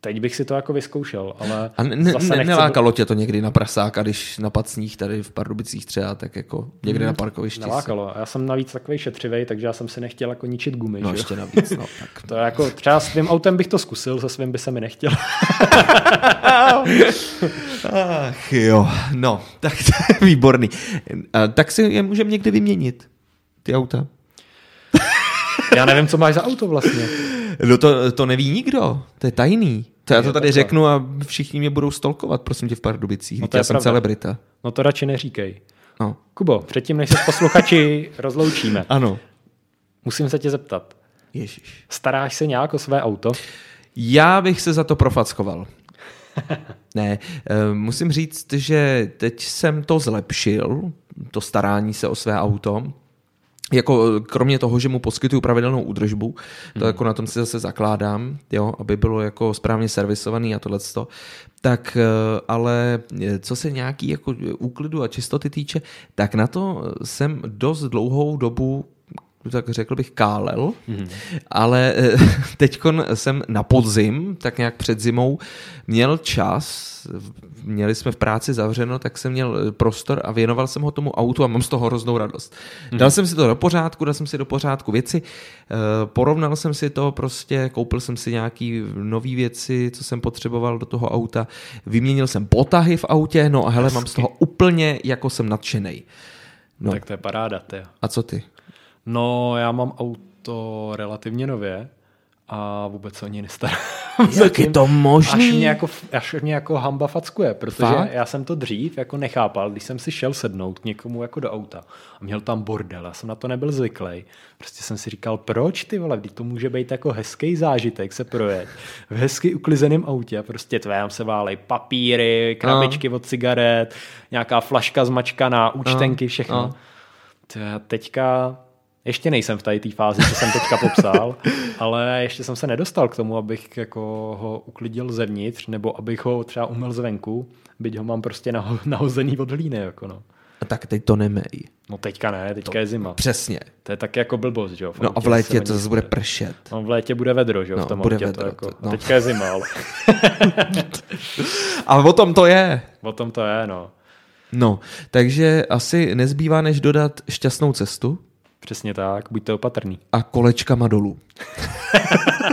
Teď 0.04 0.20
bych 0.20 0.36
si 0.36 0.44
to 0.44 0.54
jako 0.54 0.72
vyzkoušel, 0.72 1.34
ale 1.38 1.70
A 1.76 1.82
ne, 1.82 1.96
ne, 1.96 2.12
zase 2.12 2.28
ne, 2.28 2.36
nechci... 2.36 2.48
nelákalo 2.48 2.92
tě 2.92 3.04
to 3.04 3.14
někdy 3.14 3.42
na 3.42 3.50
prasáka, 3.50 4.02
když 4.02 4.38
na 4.38 4.50
pacních 4.50 4.96
tady 4.96 5.22
v 5.22 5.30
Pardubicích 5.30 5.86
třeba, 5.86 6.14
tak 6.14 6.36
jako 6.36 6.68
někde 6.86 7.06
na 7.06 7.12
parkovišti. 7.12 7.60
si- 7.62 7.66
Nelákalo. 7.68 8.16
A 8.16 8.20
Já 8.20 8.26
jsem 8.26 8.46
navíc 8.46 8.72
takový 8.72 8.98
šetřivej, 8.98 9.46
takže 9.46 9.66
já 9.66 9.72
jsem 9.72 9.88
si 9.88 10.00
nechtěl 10.00 10.30
jako 10.30 10.46
ničit 10.46 10.76
gumy. 10.76 11.00
No 11.00 11.10
že 11.10 11.16
ještě 11.16 11.36
navíc, 11.36 11.70
no. 11.70 11.84
Tak. 12.00 12.22
To 12.28 12.34
jako, 12.34 12.70
třeba 12.70 13.00
s 13.00 13.08
tvým 13.08 13.28
autem 13.28 13.56
bych 13.56 13.66
to 13.66 13.78
zkusil, 13.78 14.20
se 14.20 14.28
svým 14.28 14.52
by 14.52 14.58
se 14.58 14.70
mi 14.70 14.80
nechtěl. 14.80 15.10
Ach 17.92 18.52
jo, 18.52 18.88
no, 19.14 19.40
tak 19.60 19.72
to 19.72 19.92
je 20.12 20.26
výborný. 20.26 20.70
A, 21.32 21.46
tak 21.46 21.70
si 21.70 21.82
je 21.82 22.02
můžeme 22.02 22.30
někdy 22.30 22.50
vyměnit, 22.50 23.08
ty 23.62 23.74
auta. 23.74 24.06
Já 25.76 25.84
nevím, 25.84 26.06
co 26.06 26.18
máš 26.18 26.34
za 26.34 26.42
auto 26.44 26.66
vlastně. 26.68 27.06
No 27.64 27.78
to, 27.78 28.12
to 28.12 28.26
neví 28.26 28.50
nikdo, 28.50 29.02
to 29.18 29.26
je 29.26 29.32
tajný. 29.32 29.86
To 30.04 30.14
já 30.14 30.22
to 30.22 30.32
tady 30.32 30.46
takhle. 30.48 30.52
řeknu 30.52 30.86
a 30.86 31.06
všichni 31.26 31.60
mě 31.60 31.70
budou 31.70 31.90
stolkovat, 31.90 32.42
prosím 32.42 32.68
tě, 32.68 32.74
v 32.74 32.80
Pardubicích. 32.80 33.40
No 33.40 33.48
to 33.48 33.56
já 33.56 33.64
jsem 33.64 33.74
pravda. 33.74 33.82
celebrita. 33.82 34.38
No 34.64 34.70
to 34.70 34.82
radši 34.82 35.06
neříkej. 35.06 35.60
No. 36.00 36.16
Kubo, 36.34 36.58
předtím, 36.58 36.96
než 36.96 37.10
se 37.10 37.16
s 37.16 37.24
posluchači 37.26 38.10
rozloučíme, 38.18 38.84
Ano. 38.88 39.18
musím 40.04 40.28
se 40.28 40.38
tě 40.38 40.50
zeptat. 40.50 40.96
Ježíš. 41.34 41.84
Staráš 41.88 42.34
se 42.34 42.46
nějak 42.46 42.74
o 42.74 42.78
své 42.78 43.02
auto? 43.02 43.32
Já 43.96 44.40
bych 44.40 44.60
se 44.60 44.72
za 44.72 44.84
to 44.84 44.96
profackoval. 44.96 45.66
ne, 46.94 47.18
eh, 47.50 47.74
musím 47.74 48.12
říct, 48.12 48.52
že 48.52 49.10
teď 49.16 49.40
jsem 49.40 49.82
to 49.84 49.98
zlepšil, 49.98 50.92
to 51.30 51.40
starání 51.40 51.94
se 51.94 52.08
o 52.08 52.14
své 52.14 52.40
auto. 52.40 52.92
Jako 53.72 54.20
kromě 54.20 54.58
toho, 54.58 54.78
že 54.78 54.88
mu 54.88 54.98
poskytuju 54.98 55.40
pravidelnou 55.40 55.82
údržbu, 55.82 56.34
to 56.78 56.86
jako 56.86 57.04
na 57.04 57.12
tom 57.12 57.26
si 57.26 57.38
zase 57.38 57.58
zakládám, 57.58 58.38
jo, 58.52 58.72
aby 58.78 58.96
bylo 58.96 59.20
jako 59.20 59.54
správně 59.54 59.88
servisovaný 59.88 60.54
a 60.54 60.58
tohleto, 60.58 61.08
tak 61.60 61.96
eh, 62.00 62.40
ale 62.48 63.02
eh, 63.22 63.38
co 63.38 63.56
se 63.56 63.70
nějaký 63.70 64.08
jako 64.08 64.34
úklidu 64.58 65.02
a 65.02 65.08
čistoty 65.08 65.50
týče, 65.50 65.82
tak 66.14 66.34
na 66.34 66.46
to 66.46 66.92
jsem 67.04 67.42
dost 67.46 67.82
dlouhou 67.82 68.36
dobu 68.36 68.84
tak 69.50 69.68
řekl 69.68 69.94
bych 69.94 70.10
kálel, 70.10 70.72
mm. 70.88 71.08
ale 71.50 71.94
teď 72.56 72.80
jsem 73.14 73.42
na 73.48 73.62
podzim, 73.62 74.36
tak 74.36 74.58
nějak 74.58 74.76
před 74.76 75.00
zimou, 75.00 75.38
měl 75.86 76.18
čas, 76.18 76.94
měli 77.64 77.94
jsme 77.94 78.12
v 78.12 78.16
práci 78.16 78.54
zavřeno, 78.54 78.98
tak 78.98 79.18
jsem 79.18 79.32
měl 79.32 79.72
prostor 79.72 80.20
a 80.24 80.32
věnoval 80.32 80.66
jsem 80.66 80.82
ho 80.82 80.90
tomu 80.90 81.10
autu 81.10 81.44
a 81.44 81.46
mám 81.46 81.62
z 81.62 81.68
toho 81.68 81.86
hroznou 81.86 82.18
radost. 82.18 82.54
Mm. 82.92 82.98
Dal 82.98 83.10
jsem 83.10 83.26
si 83.26 83.34
to 83.34 83.46
do 83.46 83.54
pořádku, 83.54 84.04
dal 84.04 84.14
jsem 84.14 84.26
si 84.26 84.38
do 84.38 84.44
pořádku 84.44 84.92
věci, 84.92 85.22
eh, 85.22 85.74
porovnal 86.06 86.56
jsem 86.56 86.74
si 86.74 86.90
to 86.90 87.12
prostě, 87.12 87.70
koupil 87.72 88.00
jsem 88.00 88.16
si 88.16 88.30
nějaký 88.30 88.82
nové 88.94 89.34
věci, 89.34 89.90
co 89.94 90.04
jsem 90.04 90.20
potřeboval 90.20 90.78
do 90.78 90.86
toho 90.86 91.10
auta, 91.10 91.46
vyměnil 91.86 92.26
jsem 92.26 92.46
potahy 92.46 92.96
v 92.96 93.04
autě, 93.08 93.48
no 93.48 93.66
a 93.66 93.70
hele, 93.70 93.90
mám 93.90 94.06
z 94.06 94.14
toho 94.14 94.28
úplně, 94.28 94.98
jako 95.04 95.30
jsem 95.30 95.48
nadšenej. 95.48 96.02
No. 96.80 96.92
Tak 96.92 97.04
to 97.04 97.12
je 97.12 97.16
paráda, 97.16 97.58
ty. 97.58 97.76
A 98.02 98.08
co 98.08 98.22
ty? 98.22 98.42
No, 99.06 99.56
já 99.56 99.72
mám 99.72 99.92
auto 99.98 100.92
relativně 100.96 101.46
nově 101.46 101.88
a 102.48 102.86
vůbec 102.86 103.14
se 103.14 103.26
o 103.26 103.28
něj 103.28 103.42
nestarám. 103.42 103.76
Jak 104.42 104.58
je 104.58 104.70
to 104.70 104.86
možný? 104.86 105.48
Až 105.48 105.52
mě 105.52 105.68
jako, 105.68 105.86
až 106.12 106.34
mě 106.42 106.54
jako 106.54 106.74
hamba 106.74 107.06
fackuje, 107.06 107.54
protože 107.54 107.86
Fakt? 107.86 108.12
já 108.12 108.26
jsem 108.26 108.44
to 108.44 108.54
dřív 108.54 108.98
jako 108.98 109.16
nechápal, 109.16 109.70
když 109.70 109.82
jsem 109.82 109.98
si 109.98 110.12
šel 110.12 110.34
sednout 110.34 110.78
k 110.78 110.84
někomu 110.84 111.22
jako 111.22 111.40
do 111.40 111.52
auta 111.52 111.80
a 112.20 112.24
měl 112.24 112.40
tam 112.40 112.62
bordel, 112.62 113.04
já 113.04 113.12
jsem 113.12 113.28
na 113.28 113.34
to 113.34 113.48
nebyl 113.48 113.72
zvyklý. 113.72 114.24
Prostě 114.58 114.82
jsem 114.82 114.98
si 114.98 115.10
říkal, 115.10 115.36
proč 115.36 115.84
ty 115.84 115.98
vole, 115.98 116.16
když 116.16 116.32
to 116.32 116.44
může 116.44 116.70
být 116.70 116.90
jako 116.90 117.12
hezký 117.12 117.56
zážitek 117.56 118.12
se 118.12 118.24
projet 118.24 118.68
v 119.10 119.16
hezky 119.16 119.54
uklizeném 119.54 120.04
autě, 120.06 120.42
prostě 120.42 120.78
tvém 120.78 121.10
se 121.10 121.24
válej 121.24 121.56
papíry, 121.56 122.56
krabičky 122.60 123.08
od 123.08 123.26
cigaret, 123.26 123.94
nějaká 124.30 124.60
flaška 124.60 125.04
zmačkaná, 125.04 125.74
účtenky, 125.74 126.26
všechno. 126.26 126.56
a. 126.58 126.74
To 127.52 127.58
já 127.58 127.78
teďka 127.78 128.56
ještě 129.04 129.30
nejsem 129.30 129.58
v 129.58 129.62
tady 129.62 129.80
té 129.80 129.90
fázi, 129.90 130.22
co 130.28 130.34
jsem 130.34 130.52
teďka 130.52 130.76
popsal, 130.76 131.36
ale 131.78 132.18
ještě 132.22 132.44
jsem 132.44 132.56
se 132.56 132.66
nedostal 132.66 133.08
k 133.08 133.16
tomu, 133.16 133.36
abych 133.36 133.76
jako 133.76 134.00
ho 134.40 134.62
uklidil 134.66 135.12
zevnitř, 135.12 135.66
nebo 135.66 135.98
abych 135.98 136.24
ho 136.24 136.44
třeba 136.44 136.66
umyl 136.66 136.92
zvenku, 136.92 137.48
byť 137.80 137.96
ho 137.98 138.04
mám 138.04 138.22
prostě 138.22 138.52
naho- 138.52 138.78
nahozený 138.86 139.38
od 139.38 139.50
hlíny. 139.50 139.76
Jako 139.76 140.06
no. 140.08 140.22
A 140.60 140.64
tak 140.64 140.86
teď 140.86 141.04
to 141.04 141.16
nemej. 141.16 141.44
no 141.90 141.98
teďka 141.98 142.30
ne, 142.30 142.54
teďka 142.54 142.78
je 142.78 142.86
zima. 142.86 143.14
Přesně. 143.14 143.60
To 143.82 143.92
je 143.92 143.96
tak 143.96 144.16
jako 144.16 144.36
blbost, 144.36 144.72
že 144.72 144.84
jo? 144.84 144.92
v 144.92 145.00
No 145.00 145.18
a 145.18 145.20
v 145.20 145.26
létě 145.26 145.60
to 145.60 145.74
zase 145.74 145.88
bude 145.88 146.02
pršet. 146.02 146.56
No, 146.72 146.82
v 146.82 146.88
létě 146.90 147.14
bude 147.14 147.32
vedro, 147.34 147.64
že 147.64 147.72
jo, 147.72 147.78
No, 147.78 147.84
v 147.84 147.88
tom 147.88 148.00
bude 148.00 148.16
autě. 148.16 148.26
vedro, 148.26 148.42
to 148.42 148.48
jako, 148.48 148.70
to- 148.70 148.76
no. 148.82 148.90
Teďka 148.90 149.14
je 149.14 149.20
zima, 149.20 149.50
ale 149.50 149.62
A 151.86 151.96
o 151.96 152.12
tom 152.12 152.34
to 152.34 152.46
je. 152.46 152.82
o 153.02 153.12
tom 153.12 153.30
to 153.30 153.40
je, 153.46 153.66
no. 153.66 153.90
No, 154.52 154.80
takže 155.10 155.66
asi 155.70 156.14
nezbývá, 156.14 156.62
než 156.62 156.80
dodat 156.80 157.20
šťastnou 157.30 157.72
cestu 157.72 158.18
Přesně 158.64 158.94
tak, 158.94 159.24
buďte 159.30 159.52
opatrný. 159.52 159.98
a 160.12 160.22
kolečkama 160.22 160.88
dolů. 160.88 161.18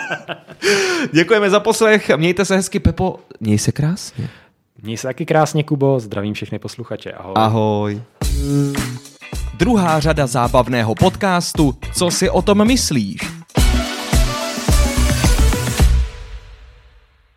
Děkujeme 1.13 1.50
za 1.50 1.60
poslech, 1.60 2.10
mějte 2.17 2.45
se 2.45 2.56
hezky, 2.56 2.80
Pepo, 2.80 3.19
měj 3.39 3.58
se 3.58 3.71
krásně. 3.71 4.30
Měj 4.82 4.97
se 4.97 5.08
taky 5.08 5.26
krásně, 5.26 5.63
Kubo, 5.63 6.00
zdravím 6.00 6.34
všechny 6.34 6.60
posluchače, 6.60 7.12
ahoj. 7.12 7.34
Ahoj. 7.36 8.02
Druhá 9.58 10.00
řada 10.00 10.28
zábavného 10.28 10.95
podcastu 10.95 11.76
Co 11.93 12.12
si 12.12 12.30
o 12.30 12.41
tom 12.41 12.67
myslíš? 12.67 13.21